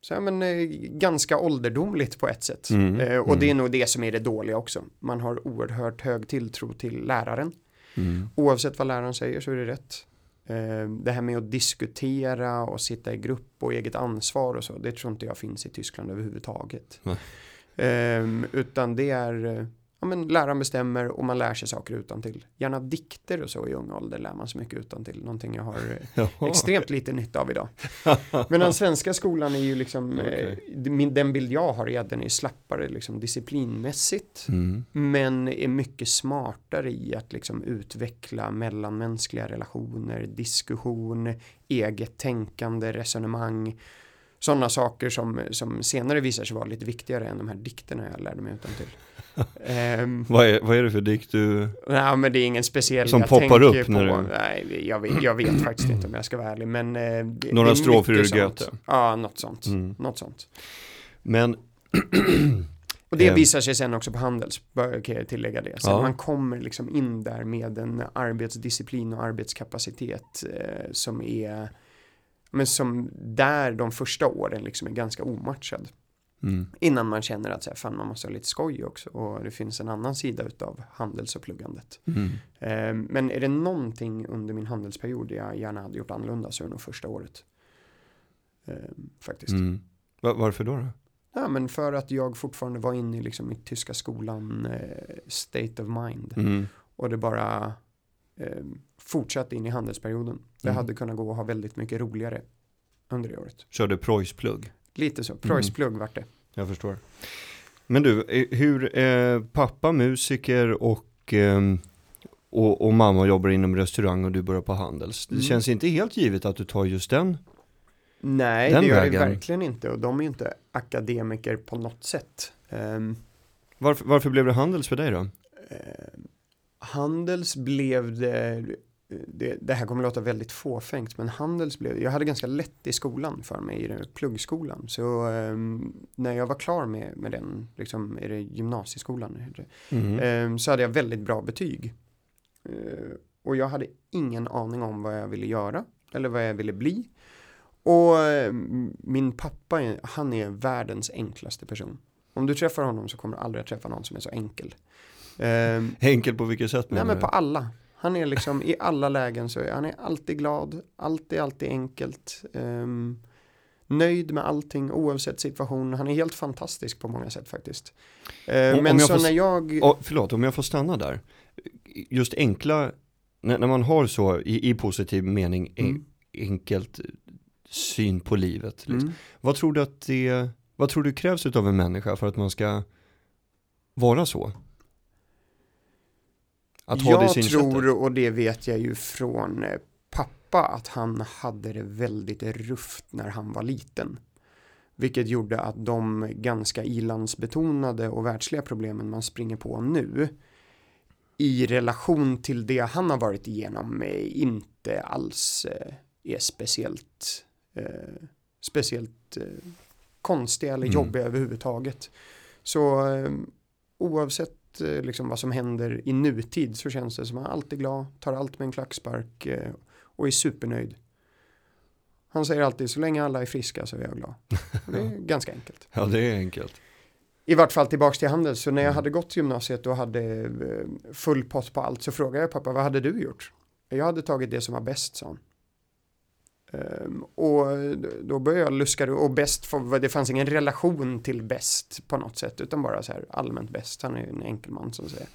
så 0.00 0.14
ja, 0.14 0.20
men 0.20 0.42
eh, 0.42 0.64
ganska 0.90 1.38
ålderdomligt 1.38 2.18
på 2.18 2.28
ett 2.28 2.44
sätt. 2.44 2.70
Mm, 2.70 3.00
Eh, 3.00 3.18
och 3.18 3.28
mm. 3.28 3.40
det 3.40 3.50
är 3.50 3.54
nog 3.54 3.70
det 3.70 3.88
som 3.88 4.04
är 4.04 4.12
det 4.12 4.18
dåliga 4.18 4.56
också. 4.56 4.84
Man 4.98 5.20
har 5.20 5.48
oerhört 5.48 6.00
hög 6.02 6.28
tilltro 6.28 6.72
till 6.72 7.04
läraren. 7.04 7.52
Mm. 7.94 8.28
Oavsett 8.34 8.78
vad 8.78 8.86
läraren 8.86 9.14
säger 9.14 9.40
så 9.40 9.50
är 9.50 9.56
det 9.56 9.66
rätt. 9.66 10.06
Eh, 10.46 10.90
det 11.04 11.12
här 11.12 11.22
med 11.22 11.38
att 11.38 11.50
diskutera 11.50 12.64
och 12.64 12.80
sitta 12.80 13.14
i 13.14 13.16
grupp 13.16 13.52
och 13.58 13.72
eget 13.72 13.94
ansvar 13.94 14.54
och 14.54 14.64
så, 14.64 14.78
det 14.78 14.92
tror 14.92 15.12
inte 15.12 15.26
jag 15.26 15.38
finns 15.38 15.66
i 15.66 15.68
Tyskland 15.68 16.10
överhuvudtaget. 16.10 17.00
Nej. 17.02 17.16
Eh, 17.78 18.44
utan 18.52 18.96
det 18.96 19.10
är, 19.10 19.46
eh, 19.46 19.64
ja, 20.00 20.06
men 20.06 20.28
läraren 20.28 20.58
bestämmer 20.58 21.08
och 21.08 21.24
man 21.24 21.38
lär 21.38 21.54
sig 21.54 21.68
saker 21.68 21.94
utan 21.94 22.22
till. 22.22 22.44
Gärna 22.56 22.80
dikter 22.80 23.42
och 23.42 23.50
så 23.50 23.68
i 23.68 23.74
ung 23.74 23.90
ålder 23.90 24.18
lär 24.18 24.34
man 24.34 24.48
sig 24.48 24.60
mycket 24.60 24.78
utan 24.78 25.04
till. 25.04 25.24
Någonting 25.24 25.54
jag 25.54 25.62
har 25.62 25.76
eh, 26.14 26.28
extremt 26.48 26.90
lite 26.90 27.12
nytta 27.12 27.40
av 27.40 27.50
idag. 27.50 27.68
Men 28.48 28.60
den 28.60 28.74
svenska 28.74 29.14
skolan 29.14 29.54
är 29.54 29.58
ju 29.58 29.74
liksom, 29.74 30.12
okay. 30.12 30.56
eh, 31.02 31.08
den 31.10 31.32
bild 31.32 31.52
jag 31.52 31.72
har 31.72 31.88
är 31.88 32.00
att 32.00 32.10
den 32.10 32.22
är 32.22 32.28
slappare 32.28 32.88
liksom 32.88 33.20
disciplinmässigt. 33.20 34.46
Mm. 34.48 34.84
Men 34.92 35.48
är 35.48 35.68
mycket 35.68 36.08
smartare 36.08 36.90
i 36.92 37.14
att 37.14 37.32
liksom 37.32 37.62
utveckla 37.62 38.50
mellanmänskliga 38.50 39.48
relationer, 39.48 40.26
diskussion, 40.26 41.34
eget 41.68 42.16
tänkande, 42.18 42.92
resonemang 42.92 43.76
sådana 44.40 44.68
saker 44.68 45.10
som, 45.10 45.40
som 45.50 45.82
senare 45.82 46.20
visar 46.20 46.44
sig 46.44 46.54
vara 46.54 46.64
lite 46.64 46.84
viktigare 46.84 47.28
än 47.28 47.38
de 47.38 47.48
här 47.48 47.56
dikterna 47.56 48.04
jag 48.12 48.20
lärde 48.20 48.42
mig 48.42 48.52
utan 48.52 48.70
till. 48.76 48.86
um, 50.04 50.24
vad, 50.28 50.46
är, 50.46 50.60
vad 50.60 50.76
är 50.76 50.82
det 50.82 50.90
för 50.90 51.00
dikt 51.00 51.32
du? 51.32 51.68
Nej 51.88 52.16
men 52.16 52.32
det 52.32 52.38
är 52.38 52.46
ingen 52.46 52.64
speciell 52.64 53.08
Som 53.08 53.22
poppar 53.22 53.62
upp 53.62 53.88
när 53.88 54.06
du? 54.06 54.28
Nej, 54.28 54.88
jag 54.88 55.00
vet, 55.00 55.22
jag 55.22 55.34
vet 55.34 55.62
faktiskt 55.62 55.90
inte 55.90 56.06
om 56.06 56.14
jag 56.14 56.24
ska 56.24 56.36
vara 56.36 56.50
ärlig 56.50 56.68
men 56.68 56.96
eh, 56.96 57.26
det, 57.26 57.52
Några 57.52 57.74
strofer 57.74 58.12
ur 58.12 58.42
Goethe? 58.42 58.64
Ja, 58.86 59.16
något 59.16 59.38
sånt. 59.38 59.66
Mm. 59.66 59.94
Något 59.98 60.18
sånt. 60.18 60.48
Men 61.22 61.56
Och 63.10 63.16
det 63.16 63.28
ehm. 63.28 63.34
visar 63.34 63.60
sig 63.60 63.74
sen 63.74 63.94
också 63.94 64.12
på 64.12 64.18
Handels, 64.18 64.60
kan 65.04 65.14
jag 65.14 65.28
tillägga 65.28 65.60
det. 65.60 65.74
Så 65.80 65.90
ja. 65.90 66.02
man 66.02 66.14
kommer 66.14 66.60
liksom 66.60 66.96
in 66.96 67.24
där 67.24 67.44
med 67.44 67.78
en 67.78 68.02
arbetsdisciplin 68.12 69.12
och 69.12 69.24
arbetskapacitet 69.24 70.44
eh, 70.54 70.92
som 70.92 71.22
är 71.22 71.68
men 72.50 72.66
som 72.66 73.10
där 73.14 73.72
de 73.72 73.90
första 73.90 74.26
åren 74.26 74.64
liksom 74.64 74.88
är 74.88 74.92
ganska 74.92 75.24
omatchad. 75.24 75.88
Mm. 76.42 76.66
Innan 76.80 77.06
man 77.06 77.22
känner 77.22 77.50
att 77.50 77.62
så 77.62 77.70
här, 77.70 77.76
fan, 77.76 77.96
man 77.96 78.06
måste 78.06 78.26
ha 78.26 78.32
lite 78.32 78.46
skoj 78.46 78.84
också 78.84 79.10
och 79.10 79.44
det 79.44 79.50
finns 79.50 79.80
en 79.80 79.88
annan 79.88 80.14
sida 80.14 80.42
utav 80.42 80.82
handels 80.90 81.36
och 81.36 81.42
pluggandet. 81.42 82.00
Mm. 82.04 82.28
Eh, 82.58 83.06
men 83.12 83.30
är 83.30 83.40
det 83.40 83.48
någonting 83.48 84.26
under 84.26 84.54
min 84.54 84.66
handelsperiod 84.66 85.30
jag 85.30 85.58
gärna 85.58 85.82
hade 85.82 85.98
gjort 85.98 86.10
annorlunda 86.10 86.50
så 86.50 86.64
är 86.64 86.66
det 86.66 86.70
nog 86.70 86.80
första 86.80 87.08
året. 87.08 87.44
Eh, 88.64 88.74
faktiskt. 89.20 89.52
Mm. 89.52 89.80
Varför 90.20 90.64
då, 90.64 90.76
då? 90.76 90.86
Ja, 91.34 91.48
men 91.48 91.68
för 91.68 91.92
att 91.92 92.10
jag 92.10 92.36
fortfarande 92.36 92.78
var 92.78 92.92
inne 92.92 93.18
i 93.18 93.22
liksom, 93.22 93.52
i 93.52 93.54
tyska 93.54 93.94
skolan 93.94 94.66
eh, 94.66 95.16
state 95.26 95.82
of 95.82 95.88
mind. 95.88 96.34
Mm. 96.36 96.66
Och 96.96 97.10
det 97.10 97.16
bara 97.16 97.72
eh, 99.08 99.12
fortsatte 99.12 99.56
in 99.56 99.66
i 99.66 99.70
handelsperioden. 99.70 100.38
Det 100.62 100.68
mm. 100.68 100.76
hade 100.76 100.94
kunnat 100.94 101.16
gå 101.16 101.28
och 101.28 101.36
ha 101.36 101.42
väldigt 101.42 101.76
mycket 101.76 102.00
roligare 102.00 102.42
under 103.08 103.28
det 103.28 103.36
året. 103.36 103.66
Körde 103.70 103.96
Preuss-plugg? 103.96 104.72
Lite 104.94 105.24
så, 105.24 105.34
Preuss-plugg 105.34 105.88
mm. 105.88 105.98
vart 105.98 106.14
det. 106.14 106.24
Jag 106.54 106.68
förstår. 106.68 106.96
Men 107.86 108.02
du, 108.02 108.22
eh, 108.22 108.58
hur, 108.58 108.98
eh, 108.98 109.40
pappa 109.52 109.92
musiker 109.92 110.82
och, 110.82 111.34
eh, 111.34 111.60
och, 112.50 112.86
och, 112.86 112.94
mamma 112.94 113.26
jobbar 113.26 113.50
inom 113.50 113.76
restaurang 113.76 114.24
och 114.24 114.32
du 114.32 114.42
börjar 114.42 114.60
på 114.60 114.72
Handels. 114.72 115.26
Det 115.26 115.34
mm. 115.34 115.42
känns 115.42 115.68
inte 115.68 115.88
helt 115.88 116.16
givet 116.16 116.44
att 116.44 116.56
du 116.56 116.64
tar 116.64 116.84
just 116.84 117.10
den 117.10 117.36
Nej, 118.20 118.72
den 118.72 118.80
det 118.80 118.88
gör 118.88 118.96
vägen. 118.96 119.12
det 119.12 119.28
verkligen 119.28 119.62
inte 119.62 119.90
och 119.90 119.98
de 119.98 120.20
är 120.20 120.24
inte 120.24 120.54
akademiker 120.72 121.56
på 121.56 121.76
något 121.76 122.04
sätt. 122.04 122.52
Um, 122.68 123.16
varför, 123.78 124.04
varför 124.04 124.30
blev 124.30 124.46
det 124.46 124.52
Handels 124.52 124.88
för 124.88 124.96
dig 124.96 125.10
då? 125.10 125.20
Uh, 125.20 125.28
Handels 126.78 127.56
blev 127.56 128.18
det, 128.18 128.64
det, 129.08 129.58
det, 129.60 129.74
här 129.74 129.86
kommer 129.86 130.02
låta 130.02 130.20
väldigt 130.20 130.52
fåfängt, 130.52 131.18
men 131.18 131.28
Handels 131.28 131.78
blev, 131.78 132.02
jag 132.02 132.10
hade 132.10 132.24
ganska 132.24 132.46
lätt 132.46 132.86
i 132.86 132.92
skolan 132.92 133.42
för 133.42 133.60
mig, 133.60 133.84
i 133.84 134.04
pluggskolan. 134.14 134.88
Så 134.88 135.26
um, 135.26 135.96
när 136.14 136.32
jag 136.32 136.46
var 136.46 136.54
klar 136.54 136.86
med, 136.86 137.16
med 137.16 137.32
den, 137.32 137.68
liksom, 137.76 138.18
är 138.22 138.28
det 138.28 138.40
gymnasieskolan, 138.40 139.54
mm. 139.88 140.46
um, 140.52 140.58
så 140.58 140.70
hade 140.70 140.82
jag 140.82 140.88
väldigt 140.88 141.20
bra 141.20 141.42
betyg. 141.42 141.94
Uh, 142.68 143.12
och 143.42 143.56
jag 143.56 143.68
hade 143.68 143.86
ingen 144.10 144.48
aning 144.48 144.82
om 144.82 145.02
vad 145.02 145.18
jag 145.18 145.28
ville 145.28 145.46
göra, 145.46 145.84
eller 146.12 146.28
vad 146.28 146.48
jag 146.48 146.54
ville 146.54 146.72
bli. 146.72 147.08
Och 147.82 148.16
um, 148.16 148.96
min 148.98 149.32
pappa, 149.32 149.94
han 150.02 150.32
är 150.32 150.50
världens 150.50 151.10
enklaste 151.10 151.66
person. 151.66 151.98
Om 152.34 152.46
du 152.46 152.54
träffar 152.54 152.82
honom 152.82 153.08
så 153.08 153.16
kommer 153.16 153.36
du 153.36 153.42
aldrig 153.42 153.60
att 153.60 153.68
träffa 153.68 153.88
någon 153.88 154.04
som 154.04 154.16
är 154.16 154.20
så 154.20 154.30
enkel. 154.30 154.74
Enkel 156.00 156.34
på 156.34 156.44
vilket 156.44 156.70
sätt? 156.70 156.90
Nej 156.90 157.04
men 157.04 157.20
på 157.20 157.26
alla. 157.26 157.70
Han 158.00 158.16
är 158.16 158.26
liksom 158.26 158.62
i 158.62 158.76
alla 158.78 159.08
lägen 159.08 159.48
så 159.48 159.60
är 159.60 159.72
han 159.72 159.84
är 159.84 159.94
alltid 159.98 160.38
glad, 160.38 160.82
alltid, 160.96 161.38
alltid 161.38 161.68
enkelt. 161.68 162.44
Um, 162.52 163.22
nöjd 163.86 164.32
med 164.32 164.46
allting 164.46 164.92
oavsett 164.92 165.40
situation. 165.40 165.94
Han 165.94 166.08
är 166.08 166.14
helt 166.14 166.34
fantastisk 166.34 166.98
på 166.98 167.08
många 167.08 167.30
sätt 167.30 167.48
faktiskt. 167.48 167.92
Uh, 168.48 168.82
men 168.82 169.00
så 169.00 169.14
får, 169.14 169.22
när 169.22 169.30
jag... 169.30 169.72
Oh, 169.82 169.96
förlåt, 170.00 170.32
om 170.32 170.42
jag 170.42 170.54
får 170.54 170.62
stanna 170.62 170.96
där. 170.96 171.20
Just 172.10 172.34
enkla, 172.34 172.92
när, 173.40 173.58
när 173.58 173.66
man 173.66 173.82
har 173.82 174.06
så 174.06 174.40
i, 174.40 174.70
i 174.70 174.74
positiv 174.74 175.24
mening 175.24 175.72
mm. 175.76 176.04
enkelt 176.34 177.00
syn 177.68 178.20
på 178.20 178.36
livet. 178.36 178.76
Liksom. 178.76 178.98
Mm. 178.98 179.12
Vad 179.40 179.56
tror 179.56 179.72
du 179.72 179.82
att 179.82 180.00
det, 180.00 180.48
vad 180.76 180.88
tror 180.88 181.02
du 181.02 181.12
krävs 181.12 181.46
av 181.46 181.68
en 181.68 181.76
människa 181.76 182.16
för 182.16 182.26
att 182.26 182.36
man 182.36 182.50
ska 182.50 182.82
vara 183.94 184.26
så? 184.26 184.52
Att 186.88 187.02
ha 187.02 187.10
jag 187.10 187.34
det 187.34 187.42
tror, 187.42 188.02
och 188.02 188.12
det 188.12 188.30
vet 188.30 188.66
jag 188.66 188.78
ju 188.78 188.94
från 188.94 189.64
eh, 189.64 189.78
pappa, 190.10 190.66
att 190.66 190.88
han 190.88 191.20
hade 191.20 191.72
det 191.72 191.82
väldigt 191.82 192.42
rufft 192.42 193.04
när 193.10 193.28
han 193.28 193.52
var 193.52 193.62
liten. 193.62 194.18
Vilket 194.96 195.28
gjorde 195.28 195.60
att 195.60 195.84
de 195.84 196.32
ganska 196.34 196.84
ilandsbetonade 196.84 198.08
och 198.08 198.26
världsliga 198.26 198.62
problemen 198.62 199.10
man 199.10 199.22
springer 199.22 199.56
på 199.56 199.80
nu 199.80 200.28
i 201.36 201.66
relation 201.66 202.42
till 202.42 202.66
det 202.66 202.80
han 202.80 203.10
har 203.10 203.18
varit 203.18 203.48
igenom 203.48 204.02
inte 204.26 205.00
alls 205.00 205.66
eh, 205.70 205.94
är 206.22 206.38
speciellt 206.38 207.44
eh, 207.74 208.26
speciellt 208.60 209.36
eh, 209.36 209.42
konstiga 210.22 210.74
eller 210.74 210.86
mm. 210.86 210.94
jobbiga 210.94 211.22
överhuvudtaget. 211.22 212.10
Så 212.62 213.14
eh, 213.14 213.30
oavsett 213.98 214.52
Eh, 214.52 214.57
liksom 214.80 215.28
vad 215.28 215.38
som 215.38 215.52
händer 215.52 216.08
i 216.08 216.12
nutid 216.12 216.76
så 216.76 216.90
känns 216.90 217.16
det 217.16 217.26
som 217.26 217.38
att 217.38 217.44
han 217.44 217.52
alltid 217.52 217.78
glad, 217.78 218.06
tar 218.20 218.32
allt 218.32 218.58
med 218.58 218.66
en 218.66 218.72
klackspark 218.72 219.46
eh, 219.46 219.72
och 220.00 220.26
är 220.26 220.30
supernöjd. 220.30 220.94
Han 222.28 222.46
säger 222.46 222.62
alltid 222.62 222.90
så 222.90 223.00
länge 223.00 223.24
alla 223.24 223.42
är 223.42 223.46
friska 223.46 223.86
så 223.86 223.96
är 223.96 224.00
jag 224.00 224.16
glad. 224.16 224.34
Det 224.86 225.00
är 225.00 225.18
ganska 225.18 225.52
enkelt. 225.52 225.88
Ja, 225.92 226.06
det 226.06 226.20
är 226.20 226.36
enkelt. 226.36 226.80
I 227.44 227.54
vart 227.54 227.72
fall 227.72 227.86
tillbaks 227.86 228.18
till 228.18 228.28
handel. 228.28 228.56
Så 228.56 228.70
när 228.70 228.82
jag 228.82 228.88
mm. 228.88 228.96
hade 228.96 229.10
gått 229.10 229.36
gymnasiet 229.36 229.86
och 229.86 229.96
hade 229.96 230.22
eh, 230.22 231.12
full 231.12 231.44
pott 231.44 231.72
på 231.72 231.80
allt 231.80 232.02
så 232.02 232.12
frågade 232.12 232.38
jag 232.38 232.50
pappa 232.50 232.72
vad 232.72 232.82
hade 232.82 233.00
du 233.00 233.22
gjort? 233.22 233.52
Jag 233.88 234.04
hade 234.04 234.22
tagit 234.22 234.50
det 234.50 234.60
som 234.60 234.74
var 234.74 234.80
bäst, 234.80 235.16
sa 235.16 235.26
han. 235.26 235.38
Ehm, 236.72 237.24
och 237.34 237.66
då 238.22 238.38
började 238.38 238.64
jag 238.64 238.72
luska 238.72 239.12
och 239.12 239.30
bäst, 239.30 239.66
det 240.00 240.08
fanns 240.08 240.30
ingen 240.30 240.46
relation 240.46 241.22
till 241.22 241.42
bäst 241.42 242.08
på 242.08 242.16
något 242.16 242.36
sätt 242.36 242.60
utan 242.60 242.82
bara 242.82 243.02
så 243.02 243.12
här 243.12 243.24
allmänt 243.30 243.70
bäst, 243.70 244.02
han 244.02 244.16
är 244.16 244.20
ju 244.20 244.28
en 244.28 244.42
enkel 244.42 244.72
man 244.72 244.92
som 244.92 245.08
säger. 245.08 245.28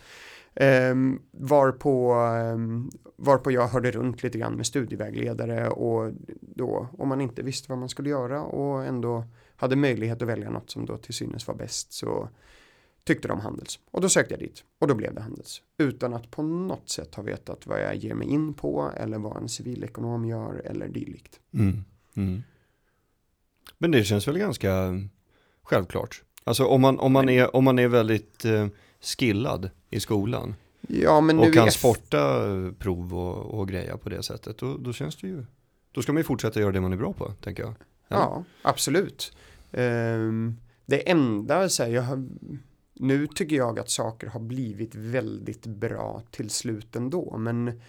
Um, 0.91 1.21
varpå, 1.31 2.15
um, 2.53 2.91
varpå 3.15 3.51
jag 3.51 3.67
hörde 3.67 3.91
runt 3.91 4.23
lite 4.23 4.37
grann 4.37 4.53
med 4.53 4.65
studievägledare 4.65 5.69
och 5.69 6.11
då 6.41 6.87
om 6.97 7.09
man 7.09 7.21
inte 7.21 7.41
visste 7.41 7.71
vad 7.71 7.77
man 7.77 7.89
skulle 7.89 8.09
göra 8.09 8.43
och 8.43 8.85
ändå 8.85 9.23
hade 9.55 9.75
möjlighet 9.75 10.21
att 10.21 10.27
välja 10.27 10.49
något 10.49 10.69
som 10.69 10.85
då 10.85 10.97
till 10.97 11.13
synes 11.13 11.47
var 11.47 11.55
bäst 11.55 11.93
så 11.93 12.29
tyckte 13.03 13.27
de 13.27 13.39
Handels. 13.39 13.79
Och 13.91 14.01
då 14.01 14.09
sökte 14.09 14.33
jag 14.33 14.39
dit 14.39 14.63
och 14.79 14.87
då 14.87 14.95
blev 14.95 15.15
det 15.15 15.21
Handels. 15.21 15.61
Utan 15.77 16.13
att 16.13 16.31
på 16.31 16.43
något 16.43 16.89
sätt 16.89 17.15
ha 17.15 17.23
vetat 17.23 17.67
vad 17.67 17.81
jag 17.81 17.95
ger 17.95 18.13
mig 18.13 18.27
in 18.27 18.53
på 18.53 18.91
eller 18.97 19.17
vad 19.17 19.37
en 19.37 19.49
civilekonom 19.49 20.25
gör 20.25 20.61
eller 20.65 20.87
dylikt. 20.87 21.39
Mm. 21.53 21.83
Mm. 22.15 22.43
Men 23.77 23.91
det 23.91 24.03
känns 24.03 24.27
väl 24.27 24.37
ganska 24.37 24.99
självklart. 25.63 26.23
Alltså 26.43 26.65
om 26.65 26.81
man, 26.81 26.99
om 26.99 27.11
man, 27.11 27.29
är, 27.29 27.55
om 27.55 27.63
man 27.63 27.79
är 27.79 27.87
väldigt 27.87 28.45
eh, 28.45 28.67
skillad 29.01 29.69
i 29.89 29.99
skolan. 29.99 30.55
Ja, 30.87 31.21
men 31.21 31.39
och 31.39 31.53
kan 31.53 31.71
sporta 31.71 32.41
prov 32.79 33.13
och, 33.13 33.59
och 33.59 33.67
greja 33.67 33.97
på 33.97 34.09
det 34.09 34.23
sättet. 34.23 34.57
Då, 34.57 34.77
då 34.77 34.93
känns 34.93 35.15
det 35.15 35.27
ju. 35.27 35.45
Då 35.91 36.01
ska 36.01 36.13
man 36.13 36.19
ju 36.19 36.23
fortsätta 36.23 36.59
göra 36.59 36.71
det 36.71 36.81
man 36.81 36.93
är 36.93 36.97
bra 36.97 37.13
på, 37.13 37.33
tänker 37.41 37.63
jag. 37.63 37.73
Eller? 38.09 38.21
Ja, 38.21 38.43
absolut. 38.61 39.37
Um, 39.71 40.57
det 40.85 41.09
enda, 41.09 41.69
så 41.69 41.83
här, 41.83 41.89
jag 41.89 42.01
har 42.01 42.27
nu 42.93 43.27
tycker 43.27 43.55
jag 43.55 43.79
att 43.79 43.89
saker 43.89 44.27
har 44.27 44.39
blivit 44.39 44.95
väldigt 44.95 45.65
bra 45.65 46.21
till 46.31 46.49
slut 46.49 46.95
ändå, 46.95 47.37
men 47.37 47.81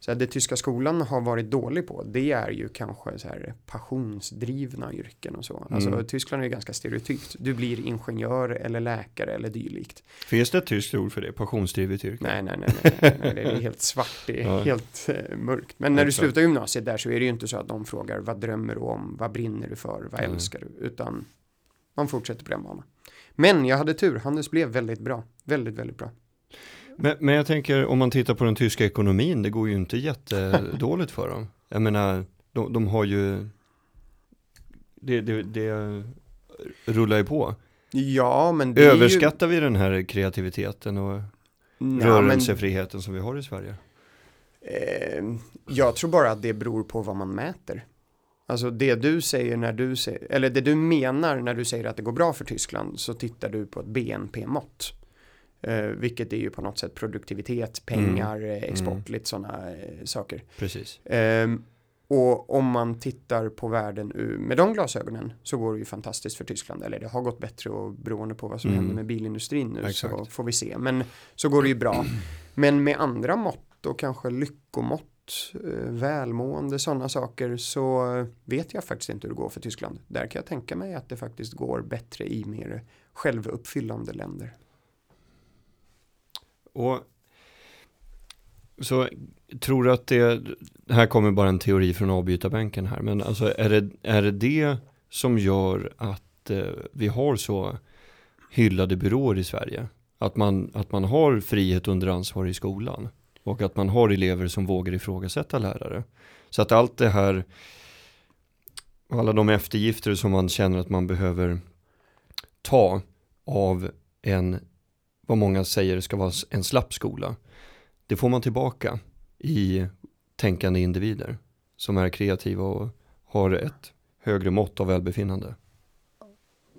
så 0.00 0.10
här, 0.10 0.18
det 0.18 0.26
tyska 0.26 0.56
skolan 0.56 1.00
har 1.00 1.20
varit 1.20 1.50
dålig 1.50 1.86
på, 1.86 2.02
det 2.02 2.32
är 2.32 2.50
ju 2.50 2.68
kanske 2.68 3.18
så 3.18 3.28
här 3.28 3.54
passionsdrivna 3.66 4.92
yrken 4.92 5.34
och 5.34 5.44
så. 5.44 5.66
Alltså 5.70 5.90
mm. 5.90 6.06
Tyskland 6.06 6.42
är 6.42 6.44
ju 6.44 6.50
ganska 6.50 6.72
stereotypt. 6.72 7.36
Du 7.38 7.54
blir 7.54 7.86
ingenjör 7.86 8.50
eller 8.50 8.80
läkare 8.80 9.34
eller 9.34 9.48
dylikt. 9.48 10.02
Finns 10.26 10.50
det 10.50 10.58
ett 10.58 10.66
tyskt 10.66 10.94
ord 10.94 11.12
för 11.12 11.20
det? 11.20 11.32
Passionsdrivet 11.32 12.04
yrke? 12.04 12.24
Nej, 12.24 12.42
nej, 12.42 12.56
nej, 12.58 12.74
nej, 12.82 12.94
nej, 13.00 13.16
nej, 13.20 13.34
det 13.34 13.42
är 13.42 13.60
helt 13.60 13.80
svart, 13.80 14.22
det 14.26 14.42
är 14.42 14.46
ja. 14.48 14.62
helt 14.62 15.08
uh, 15.08 15.36
mörkt. 15.36 15.74
Men 15.78 15.94
när 15.94 16.04
du 16.04 16.12
slutar 16.12 16.40
gymnasiet 16.40 16.84
där 16.84 16.96
så 16.96 17.10
är 17.10 17.18
det 17.20 17.24
ju 17.24 17.30
inte 17.30 17.48
så 17.48 17.56
att 17.56 17.68
de 17.68 17.84
frågar 17.84 18.18
vad 18.18 18.40
drömmer 18.40 18.74
du 18.74 18.80
om, 18.80 19.16
vad 19.18 19.32
brinner 19.32 19.68
du 19.68 19.76
för, 19.76 20.08
vad 20.10 20.20
mm. 20.20 20.32
älskar 20.32 20.60
du, 20.60 20.86
utan 20.86 21.24
man 21.94 22.08
fortsätter 22.08 22.44
på 22.44 22.50
den 22.50 22.62
banan. 22.62 22.84
Men 23.34 23.64
jag 23.64 23.76
hade 23.76 23.94
tur, 23.94 24.16
Handels 24.18 24.50
blev 24.50 24.68
väldigt 24.68 25.00
bra. 25.00 25.24
Väldigt, 25.44 25.74
väldigt 25.74 25.98
bra. 25.98 26.10
Men, 26.96 27.16
men 27.20 27.34
jag 27.34 27.46
tänker 27.46 27.86
om 27.86 27.98
man 27.98 28.10
tittar 28.10 28.34
på 28.34 28.44
den 28.44 28.54
tyska 28.54 28.84
ekonomin, 28.84 29.42
det 29.42 29.50
går 29.50 29.68
ju 29.68 29.74
inte 29.74 29.96
jättedåligt 29.96 31.10
för 31.10 31.28
dem. 31.28 31.46
Jag 31.68 31.82
menar, 31.82 32.24
de, 32.52 32.72
de 32.72 32.88
har 32.88 33.04
ju, 33.04 33.48
det, 34.94 35.20
det, 35.20 35.42
det 35.42 36.02
rullar 36.84 37.16
ju 37.16 37.24
på. 37.24 37.54
Ja, 37.90 38.52
men 38.52 38.74
det 38.74 38.84
Överskattar 38.84 39.46
är 39.46 39.50
vi 39.50 39.60
den 39.60 39.76
här 39.76 40.02
kreativiteten 40.02 40.98
och 40.98 41.14
ju... 41.14 41.22
Ja, 42.00 42.06
rörelsefriheten 42.06 43.02
som 43.02 43.14
vi 43.14 43.20
har 43.20 43.38
i 43.38 43.42
Sverige? 43.42 43.74
Eh, 44.60 45.24
jag 45.68 45.96
tror 45.96 46.10
bara 46.10 46.30
att 46.30 46.42
det 46.42 46.52
beror 46.52 46.82
på 46.82 47.02
vad 47.02 47.16
man 47.16 47.34
mäter. 47.34 47.84
Alltså 48.50 48.70
det 48.70 48.94
du 48.94 49.20
säger 49.20 49.56
när 49.56 49.72
du 49.72 49.96
säger, 49.96 50.26
eller 50.32 50.50
det 50.50 50.60
du 50.60 50.74
menar 50.74 51.40
när 51.40 51.54
du 51.54 51.64
säger 51.64 51.84
att 51.84 51.96
det 51.96 52.02
går 52.02 52.12
bra 52.12 52.32
för 52.32 52.44
Tyskland 52.44 53.00
så 53.00 53.14
tittar 53.14 53.48
du 53.48 53.66
på 53.66 53.80
ett 53.80 53.86
BNP-mått. 53.86 54.92
Eh, 55.62 55.82
vilket 55.84 56.32
är 56.32 56.36
ju 56.36 56.50
på 56.50 56.62
något 56.62 56.78
sätt 56.78 56.94
produktivitet, 56.94 57.86
pengar, 57.86 58.40
eh, 58.42 58.62
export, 58.62 58.88
Mm. 58.92 59.02
lite 59.06 59.28
sådana 59.28 59.70
eh, 59.70 60.04
saker. 60.04 60.42
Precis. 60.58 61.00
Ehm, 61.04 61.64
och 62.08 62.50
om 62.56 62.64
man 62.64 63.00
tittar 63.00 63.48
på 63.48 63.68
världen 63.68 64.08
med 64.38 64.56
de 64.56 64.72
glasögonen 64.72 65.32
så 65.42 65.56
går 65.58 65.72
det 65.72 65.78
ju 65.78 65.84
fantastiskt 65.84 66.36
för 66.36 66.44
Tyskland. 66.44 66.82
Eller 66.82 67.00
det 67.00 67.08
har 67.08 67.22
gått 67.22 67.38
bättre 67.38 67.70
och 67.70 67.92
beroende 67.92 68.34
på 68.34 68.48
vad 68.48 68.60
som 68.60 68.70
Mm. 68.70 68.78
händer 68.80 68.94
med 68.94 69.06
bilindustrin 69.06 69.68
nu 69.68 69.80
så 69.82 69.88
Exakt. 69.88 70.32
får 70.32 70.44
vi 70.44 70.52
se. 70.52 70.78
Men 70.78 71.04
så 71.34 71.48
går 71.48 71.62
det 71.62 71.68
ju 71.68 71.74
bra. 71.74 72.04
Men 72.54 72.84
med 72.84 72.96
andra 72.98 73.36
mått 73.36 73.86
och 73.86 73.98
kanske 73.98 74.30
lyckomått, 74.30 75.09
Eh, 75.54 75.90
välmående, 75.90 76.78
sådana 76.78 77.08
saker 77.08 77.56
så 77.56 78.06
vet 78.44 78.74
jag 78.74 78.84
faktiskt 78.84 79.10
inte 79.10 79.26
hur 79.26 79.34
det 79.34 79.40
går 79.40 79.48
för 79.48 79.60
Tyskland. 79.60 79.98
Där 80.08 80.26
kan 80.26 80.38
jag 80.38 80.46
tänka 80.46 80.76
mig 80.76 80.94
att 80.94 81.08
det 81.08 81.16
faktiskt 81.16 81.52
går 81.52 81.82
bättre 81.82 82.32
i 82.32 82.44
mer 82.44 82.84
självuppfyllande 83.12 84.12
länder. 84.12 84.56
Och 86.72 86.98
så 88.80 89.08
tror 89.60 89.84
du 89.84 89.92
att 89.92 90.06
det, 90.06 90.42
här 90.88 91.06
kommer 91.06 91.30
bara 91.30 91.48
en 91.48 91.58
teori 91.58 91.94
från 91.94 92.10
avbytarbänken 92.10 92.86
här, 92.86 93.00
men 93.00 93.22
alltså 93.22 93.54
är 93.58 93.68
det 93.68 93.90
är 94.02 94.22
det, 94.22 94.30
det 94.30 94.76
som 95.10 95.38
gör 95.38 95.92
att 95.96 96.50
eh, 96.50 96.64
vi 96.92 97.08
har 97.08 97.36
så 97.36 97.78
hyllade 98.50 98.96
byråer 98.96 99.38
i 99.38 99.44
Sverige? 99.44 99.88
Att 100.18 100.36
man, 100.36 100.70
att 100.74 100.92
man 100.92 101.04
har 101.04 101.40
frihet 101.40 101.88
under 101.88 102.06
ansvar 102.08 102.46
i 102.46 102.54
skolan 102.54 103.08
och 103.42 103.62
att 103.62 103.76
man 103.76 103.88
har 103.88 104.08
elever 104.08 104.48
som 104.48 104.66
vågar 104.66 104.92
ifrågasätta 104.92 105.58
lärare. 105.58 106.04
Så 106.50 106.62
att 106.62 106.72
allt 106.72 106.96
det 106.96 107.08
här, 107.08 107.44
alla 109.08 109.32
de 109.32 109.48
eftergifter 109.48 110.14
som 110.14 110.30
man 110.30 110.48
känner 110.48 110.78
att 110.78 110.88
man 110.88 111.06
behöver 111.06 111.58
ta 112.62 113.02
av 113.44 113.90
en, 114.22 114.60
vad 115.26 115.38
många 115.38 115.64
säger 115.64 116.00
ska 116.00 116.16
vara 116.16 116.32
en 116.50 116.64
slapp 116.64 116.94
skola, 116.94 117.36
det 118.06 118.16
får 118.16 118.28
man 118.28 118.42
tillbaka 118.42 118.98
i 119.38 119.86
tänkande 120.36 120.80
individer 120.80 121.38
som 121.76 121.96
är 121.96 122.08
kreativa 122.08 122.64
och 122.64 122.88
har 123.24 123.50
ett 123.50 123.92
högre 124.22 124.50
mått 124.50 124.80
av 124.80 124.86
välbefinnande. 124.86 125.54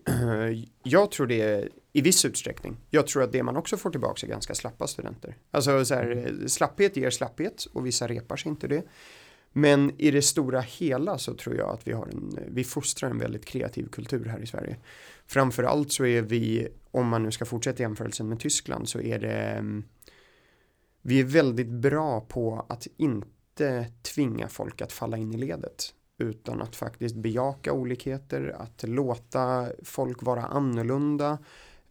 Eh, 0.07 0.63
jag 0.83 1.11
tror 1.11 1.27
det 1.27 1.41
är 1.41 1.69
i 1.93 2.01
viss 2.01 2.25
utsträckning. 2.25 2.77
Jag 2.89 3.07
tror 3.07 3.23
att 3.23 3.31
det 3.31 3.43
man 3.43 3.57
också 3.57 3.77
får 3.77 3.89
tillbaka 3.89 4.25
är 4.25 4.29
ganska 4.29 4.55
slappa 4.55 4.87
studenter. 4.87 5.37
Alltså 5.51 5.85
så 5.85 5.95
här, 5.95 6.33
slapphet 6.47 6.97
ger 6.97 7.09
slapphet 7.09 7.65
och 7.73 7.85
vissa 7.85 8.07
repar 8.07 8.35
sig 8.35 8.49
inte 8.49 8.67
det. 8.67 8.83
Men 9.53 9.91
i 9.97 10.11
det 10.11 10.21
stora 10.21 10.61
hela 10.61 11.17
så 11.17 11.33
tror 11.33 11.55
jag 11.55 11.69
att 11.69 11.87
vi 11.87 11.91
har 11.91 12.07
en, 12.07 12.39
vi 12.47 12.63
fostrar 12.63 13.09
en 13.09 13.17
väldigt 13.17 13.45
kreativ 13.45 13.87
kultur 13.87 14.25
här 14.25 14.39
i 14.39 14.47
Sverige. 14.47 14.77
Framförallt 15.27 15.91
så 15.91 16.05
är 16.05 16.21
vi, 16.21 16.67
om 16.91 17.07
man 17.07 17.23
nu 17.23 17.31
ska 17.31 17.45
fortsätta 17.45 17.83
jämförelsen 17.83 18.29
med 18.29 18.39
Tyskland 18.39 18.89
så 18.89 19.01
är 19.01 19.19
det, 19.19 19.41
mm, 19.41 19.83
vi 21.01 21.19
är 21.19 21.23
väldigt 21.23 21.69
bra 21.69 22.21
på 22.21 22.65
att 22.69 22.87
inte 22.97 23.85
tvinga 24.01 24.47
folk 24.47 24.81
att 24.81 24.91
falla 24.91 25.17
in 25.17 25.33
i 25.33 25.37
ledet 25.37 25.93
utan 26.17 26.61
att 26.61 26.75
faktiskt 26.75 27.15
bejaka 27.15 27.73
olikheter, 27.73 28.55
att 28.59 28.83
låta 28.83 29.67
folk 29.83 30.23
vara 30.23 30.43
annorlunda. 30.43 31.37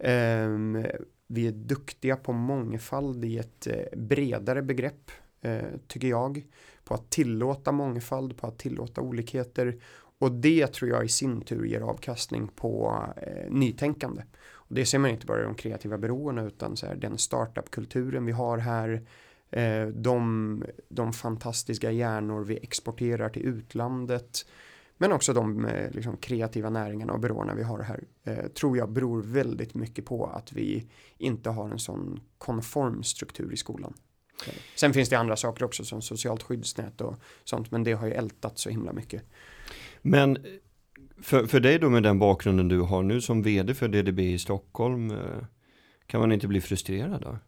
Ehm, 0.01 0.87
vi 1.27 1.47
är 1.47 1.53
duktiga 1.53 2.17
på 2.17 2.33
mångfald 2.33 3.25
i 3.25 3.39
ett 3.39 3.67
eh, 3.67 3.99
bredare 3.99 4.63
begrepp, 4.63 5.11
eh, 5.41 5.63
tycker 5.87 6.09
jag. 6.09 6.47
På 6.85 6.95
att 6.95 7.11
tillåta 7.11 7.73
mångfald, 7.73 8.37
på 8.37 8.47
att 8.47 8.59
tillåta 8.59 9.01
olikheter. 9.01 9.81
Och 10.19 10.33
det 10.33 10.67
tror 10.67 10.91
jag 10.91 11.05
i 11.05 11.09
sin 11.09 11.41
tur 11.41 11.65
ger 11.65 11.81
avkastning 11.81 12.49
på 12.49 13.05
eh, 13.17 13.51
nytänkande. 13.51 14.23
Och 14.53 14.75
det 14.75 14.87
ser 14.87 14.99
man 14.99 15.11
inte 15.11 15.27
bara 15.27 15.41
i 15.41 15.45
de 15.45 15.55
kreativa 15.55 15.99
byråerna 15.99 16.43
utan 16.43 16.77
så 16.77 16.87
här, 16.87 16.95
den 16.95 17.19
startupkulturen 17.19 18.27
vi 18.27 18.33
har 18.33 18.59
här. 18.59 19.07
Eh, 19.51 19.87
de, 19.87 20.65
de 20.89 21.13
fantastiska 21.13 21.91
hjärnor 21.91 22.45
vi 22.45 22.59
exporterar 22.63 23.29
till 23.29 23.43
utlandet. 23.47 24.47
Men 25.03 25.13
också 25.13 25.33
de 25.33 25.65
eh, 25.65 25.91
liksom, 25.91 26.17
kreativa 26.17 26.71
näringarna 26.71 27.13
och 27.13 27.21
byråerna 27.21 27.55
vi 27.55 27.63
har 27.63 27.79
här. 27.79 28.05
Eh, 28.25 28.47
tror 28.47 28.77
jag 28.77 28.93
beror 28.93 29.23
väldigt 29.23 29.75
mycket 29.75 30.05
på 30.05 30.27
att 30.27 30.53
vi 30.53 30.87
inte 31.19 31.51
har 31.51 31.71
en 31.71 31.79
sån 31.79 32.21
konform 32.39 33.03
struktur 33.03 33.53
i 33.53 33.57
skolan. 33.57 33.95
Sen 34.77 34.93
finns 34.93 35.09
det 35.09 35.17
andra 35.17 35.37
saker 35.37 35.65
också 35.65 35.85
som 35.85 36.03
socialt 36.03 36.43
skyddsnät 36.43 37.01
och 37.01 37.17
sånt. 37.45 37.71
Men 37.71 37.85
det 37.85 37.93
har 37.93 38.07
ju 38.07 38.13
ältat 38.13 38.59
så 38.59 38.71
himla 38.71 38.93
mycket. 38.93 39.23
Men 40.03 40.37
eh, 40.37 40.43
för, 41.23 41.47
för 41.47 41.61
dig 41.61 41.79
då 41.79 41.91
med 41.91 42.03
den 42.03 42.19
bakgrunden 42.19 42.69
du 42.69 42.81
har 42.81 43.03
nu 43.03 43.21
som 43.21 43.43
vd 43.43 43.75
för 43.75 43.89
DDB 43.89 44.21
i 44.21 44.39
Stockholm, 44.39 45.11
eh, 45.11 45.45
kan 46.07 46.21
man 46.21 46.33
inte 46.33 46.49
bli 46.49 46.61
frustrerad 46.61 47.21
då? 47.21 47.39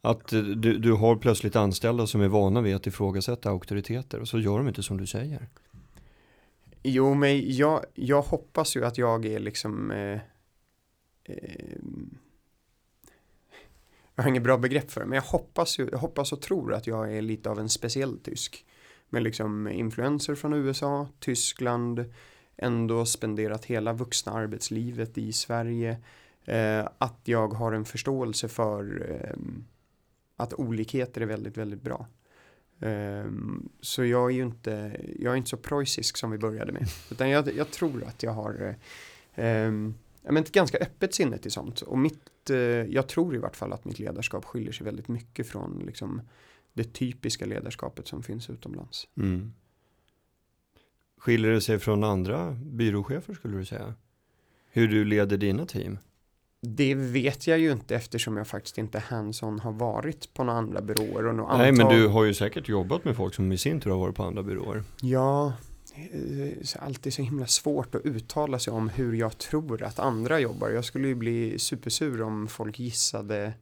Att 0.00 0.28
du, 0.28 0.78
du 0.78 0.92
har 0.92 1.16
plötsligt 1.16 1.56
anställda 1.56 2.06
som 2.06 2.20
är 2.20 2.28
vana 2.28 2.60
vid 2.60 2.76
att 2.76 2.86
ifrågasätta 2.86 3.50
auktoriteter 3.50 4.20
och 4.20 4.28
så 4.28 4.38
gör 4.38 4.58
de 4.58 4.68
inte 4.68 4.82
som 4.82 4.96
du 4.96 5.06
säger. 5.06 5.48
Jo, 6.82 7.14
men 7.14 7.56
jag, 7.56 7.84
jag 7.94 8.22
hoppas 8.22 8.76
ju 8.76 8.84
att 8.84 8.98
jag 8.98 9.24
är 9.24 9.38
liksom 9.38 9.90
eh, 9.90 10.20
eh, 11.24 11.76
jag 14.14 14.22
har 14.22 14.30
inget 14.30 14.42
bra 14.42 14.58
begrepp 14.58 14.90
för 14.90 15.00
det, 15.00 15.06
men 15.06 15.16
jag 15.16 15.22
hoppas, 15.22 15.78
ju, 15.78 15.88
jag 15.92 15.98
hoppas 15.98 16.32
och 16.32 16.42
tror 16.42 16.74
att 16.74 16.86
jag 16.86 17.16
är 17.16 17.22
lite 17.22 17.50
av 17.50 17.58
en 17.58 17.68
speciell 17.68 18.18
tysk. 18.18 18.66
Med 19.08 19.22
liksom 19.22 19.68
influenser 19.68 20.34
från 20.34 20.52
USA, 20.52 21.08
Tyskland, 21.18 22.04
ändå 22.56 23.06
spenderat 23.06 23.64
hela 23.64 23.92
vuxna 23.92 24.32
arbetslivet 24.32 25.18
i 25.18 25.32
Sverige. 25.32 25.96
Eh, 26.44 26.88
att 26.98 27.20
jag 27.24 27.48
har 27.48 27.72
en 27.72 27.84
förståelse 27.84 28.48
för 28.48 29.06
eh, 29.10 29.36
att 30.36 30.54
olikheter 30.54 31.20
är 31.20 31.26
väldigt, 31.26 31.56
väldigt 31.56 31.82
bra. 31.82 32.06
Um, 32.82 33.68
så 33.80 34.04
jag 34.04 34.30
är 34.30 34.34
ju 34.34 34.42
inte, 34.42 35.00
jag 35.18 35.32
är 35.32 35.36
inte 35.36 35.50
så 35.50 35.56
preussisk 35.56 36.16
som 36.16 36.30
vi 36.30 36.38
började 36.38 36.72
med. 36.72 36.88
Utan 37.10 37.30
jag, 37.30 37.56
jag 37.56 37.70
tror 37.70 38.04
att 38.04 38.22
jag 38.22 38.32
har 38.32 38.76
ja, 40.22 40.32
men 40.32 40.36
ett 40.36 40.52
ganska 40.52 40.78
öppet 40.78 41.14
sinne 41.14 41.38
till 41.38 41.50
sånt. 41.50 41.80
Och 41.80 41.98
mitt, 41.98 42.50
uh, 42.50 42.56
jag 42.66 43.08
tror 43.08 43.34
i 43.34 43.38
vart 43.38 43.56
fall 43.56 43.72
att 43.72 43.84
mitt 43.84 43.98
ledarskap 43.98 44.44
skiljer 44.44 44.72
sig 44.72 44.84
väldigt 44.84 45.08
mycket 45.08 45.46
från 45.46 45.82
liksom, 45.86 46.20
det 46.72 46.92
typiska 46.92 47.46
ledarskapet 47.46 48.08
som 48.08 48.22
finns 48.22 48.50
utomlands. 48.50 49.08
Mm. 49.16 49.52
Skiljer 51.18 51.52
det 51.52 51.60
sig 51.60 51.78
från 51.78 52.04
andra 52.04 52.50
byråchefer 52.50 53.34
skulle 53.34 53.58
du 53.58 53.64
säga? 53.64 53.94
Hur 54.70 54.88
du 54.88 55.04
leder 55.04 55.36
dina 55.36 55.66
team? 55.66 55.98
Det 56.66 56.94
vet 56.94 57.46
jag 57.46 57.58
ju 57.58 57.72
inte 57.72 57.94
eftersom 57.94 58.36
jag 58.36 58.46
faktiskt 58.46 58.78
inte 58.78 58.98
hands-on 58.98 59.58
har 59.60 59.72
varit 59.72 60.34
på 60.34 60.44
några 60.44 60.58
andra 60.58 60.80
byråer. 60.80 61.26
Och 61.26 61.34
några 61.34 61.56
Nej 61.58 61.72
men 61.72 61.88
du 61.88 62.06
har 62.06 62.24
ju 62.24 62.34
säkert 62.34 62.68
jobbat 62.68 63.04
med 63.04 63.16
folk 63.16 63.34
som 63.34 63.52
i 63.52 63.58
sin 63.58 63.80
tur 63.80 63.90
har 63.90 63.98
varit 63.98 64.14
på 64.16 64.22
andra 64.22 64.42
byråer. 64.42 64.82
Ja, 65.00 65.52
så- 66.62 66.78
alltid 66.78 67.14
så 67.14 67.22
himla 67.22 67.46
svårt 67.46 67.94
att 67.94 68.06
uttala 68.06 68.58
sig 68.58 68.72
om 68.72 68.88
hur 68.88 69.12
jag 69.14 69.38
tror 69.38 69.82
att 69.82 69.98
andra 69.98 70.40
jobbar. 70.40 70.70
Jag 70.70 70.84
skulle 70.84 71.08
ju 71.08 71.14
bli 71.14 71.58
supersur 71.58 72.22
om 72.22 72.48
folk 72.48 72.78
gissade 72.78 73.52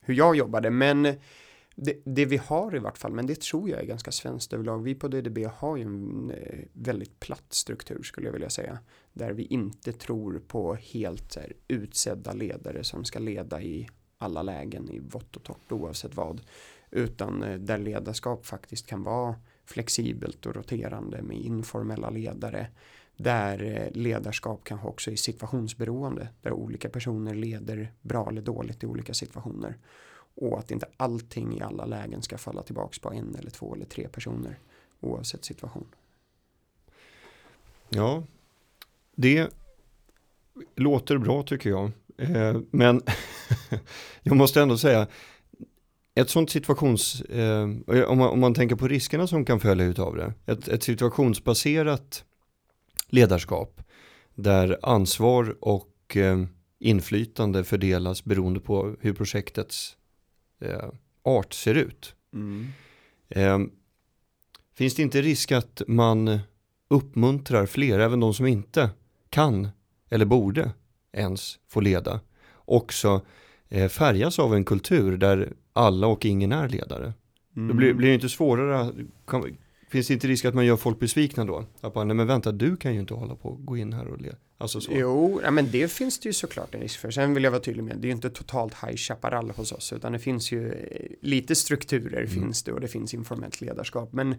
hur 0.00 0.14
jag 0.14 0.36
jobbade. 0.36 0.70
Men 0.70 1.14
det, 1.74 2.02
det 2.04 2.24
vi 2.24 2.36
har 2.36 2.76
i 2.76 2.78
vart 2.78 2.98
fall, 2.98 3.12
men 3.12 3.26
det 3.26 3.40
tror 3.40 3.70
jag 3.70 3.80
är 3.80 3.86
ganska 3.86 4.12
svenskt 4.12 4.52
överlag. 4.52 4.82
Vi 4.82 4.94
på 4.94 5.08
DDB 5.08 5.38
har 5.46 5.76
ju 5.76 5.82
en 5.82 6.30
eh, 6.30 6.58
väldigt 6.72 7.20
platt 7.20 7.52
struktur 7.52 8.02
skulle 8.02 8.26
jag 8.26 8.32
vilja 8.32 8.50
säga. 8.50 8.78
Där 9.12 9.32
vi 9.32 9.42
inte 9.42 9.92
tror 9.92 10.42
på 10.48 10.74
helt 10.74 11.32
så 11.32 11.40
här, 11.40 11.52
utsedda 11.68 12.32
ledare 12.32 12.84
som 12.84 13.04
ska 13.04 13.18
leda 13.18 13.62
i 13.62 13.88
alla 14.18 14.42
lägen 14.42 14.90
i 14.90 14.98
vått 14.98 15.36
och 15.36 15.42
torrt 15.42 15.72
oavsett 15.72 16.14
vad. 16.14 16.40
Utan 16.90 17.42
eh, 17.42 17.58
där 17.58 17.78
ledarskap 17.78 18.46
faktiskt 18.46 18.86
kan 18.86 19.02
vara 19.02 19.34
flexibelt 19.64 20.46
och 20.46 20.54
roterande 20.54 21.22
med 21.22 21.36
informella 21.36 22.10
ledare. 22.10 22.66
Där 23.16 23.62
eh, 23.62 24.00
ledarskap 24.00 24.64
kanske 24.64 24.88
också 24.88 25.10
är 25.10 25.16
situationsberoende. 25.16 26.28
Där 26.42 26.52
olika 26.52 26.88
personer 26.88 27.34
leder 27.34 27.92
bra 28.00 28.28
eller 28.28 28.42
dåligt 28.42 28.82
i 28.82 28.86
olika 28.86 29.14
situationer. 29.14 29.78
Och 30.34 30.58
att 30.58 30.70
inte 30.70 30.86
allting 30.96 31.58
i 31.58 31.62
alla 31.62 31.84
lägen 31.84 32.22
ska 32.22 32.38
falla 32.38 32.62
tillbaka 32.62 32.98
på 33.02 33.12
en 33.12 33.34
eller 33.34 33.50
två 33.50 33.74
eller 33.74 33.84
tre 33.84 34.08
personer 34.08 34.58
oavsett 35.00 35.44
situation. 35.44 35.86
Ja, 37.88 38.22
det 39.14 39.50
låter 40.76 41.18
bra 41.18 41.42
tycker 41.42 41.70
jag. 41.70 41.90
Eh, 42.16 42.60
men 42.70 43.02
jag 44.22 44.36
måste 44.36 44.62
ändå 44.62 44.78
säga, 44.78 45.06
ett 46.14 46.30
sånt 46.30 46.50
situations, 46.50 47.20
eh, 47.20 47.62
om, 48.06 48.18
man, 48.18 48.28
om 48.28 48.40
man 48.40 48.54
tänker 48.54 48.76
på 48.76 48.88
riskerna 48.88 49.26
som 49.26 49.44
kan 49.44 49.60
följa 49.60 49.86
utav 49.86 50.16
det, 50.16 50.34
ett, 50.46 50.68
ett 50.68 50.82
situationsbaserat 50.82 52.24
ledarskap 53.08 53.82
där 54.34 54.78
ansvar 54.82 55.56
och 55.60 56.16
eh, 56.16 56.44
inflytande 56.78 57.64
fördelas 57.64 58.24
beroende 58.24 58.60
på 58.60 58.96
hur 59.00 59.12
projektets 59.12 59.96
eh, 60.62 60.88
art 61.22 61.52
ser 61.52 61.74
ut. 61.74 62.14
Mm. 62.34 62.66
Eh, 63.28 63.58
finns 64.74 64.94
det 64.94 65.02
inte 65.02 65.22
risk 65.22 65.52
att 65.52 65.82
man 65.86 66.38
uppmuntrar 66.88 67.66
fler, 67.66 67.98
även 67.98 68.20
de 68.20 68.34
som 68.34 68.46
inte 68.46 68.90
kan 69.28 69.68
eller 70.10 70.24
borde 70.24 70.70
ens 71.12 71.58
få 71.68 71.80
leda, 71.80 72.20
också 72.54 73.20
eh, 73.68 73.88
färgas 73.88 74.38
av 74.38 74.54
en 74.54 74.64
kultur 74.64 75.16
där 75.16 75.52
alla 75.72 76.06
och 76.06 76.24
ingen 76.26 76.52
är 76.52 76.68
ledare. 76.68 77.12
Mm. 77.56 77.68
Då 77.68 77.74
blir, 77.74 77.94
blir 77.94 78.08
det 78.08 78.14
inte 78.14 78.28
svårare, 78.28 78.92
kan, 79.26 79.56
finns 79.92 80.08
det 80.08 80.14
inte 80.14 80.28
risk 80.28 80.44
att 80.44 80.54
man 80.54 80.66
gör 80.66 80.76
folk 80.76 80.98
besvikna 80.98 81.44
då? 81.44 81.64
Att 81.80 81.94
man, 81.94 82.08
nej 82.08 82.16
men 82.16 82.26
vänta, 82.26 82.52
du 82.52 82.76
kan 82.76 82.94
ju 82.94 83.00
inte 83.00 83.14
hålla 83.14 83.36
på 83.36 83.48
och 83.48 83.64
gå 83.64 83.76
in 83.76 83.92
här 83.92 84.08
och 84.08 84.20
leda. 84.20 84.36
Alltså 84.58 84.80
så. 84.80 84.92
Jo, 84.94 85.40
ja, 85.44 85.50
men 85.50 85.70
det 85.70 85.92
finns 85.92 86.20
det 86.20 86.28
ju 86.28 86.32
såklart 86.32 86.74
en 86.74 86.80
risk 86.80 87.00
för. 87.00 87.10
Sen 87.10 87.34
vill 87.34 87.44
jag 87.44 87.50
vara 87.50 87.60
tydlig 87.60 87.84
med, 87.84 87.96
det 87.96 88.06
är 88.06 88.08
ju 88.08 88.14
inte 88.14 88.30
totalt 88.30 88.74
high 88.74 88.96
chaparral 88.96 89.50
hos 89.50 89.72
oss, 89.72 89.92
utan 89.92 90.12
det 90.12 90.18
finns 90.18 90.52
ju 90.52 90.72
eh, 90.72 91.06
lite 91.20 91.54
strukturer 91.54 92.20
mm. 92.20 92.28
finns 92.28 92.62
det 92.62 92.72
och 92.72 92.80
det 92.80 92.88
finns 92.88 93.14
informellt 93.14 93.60
ledarskap. 93.60 94.12
Men 94.12 94.34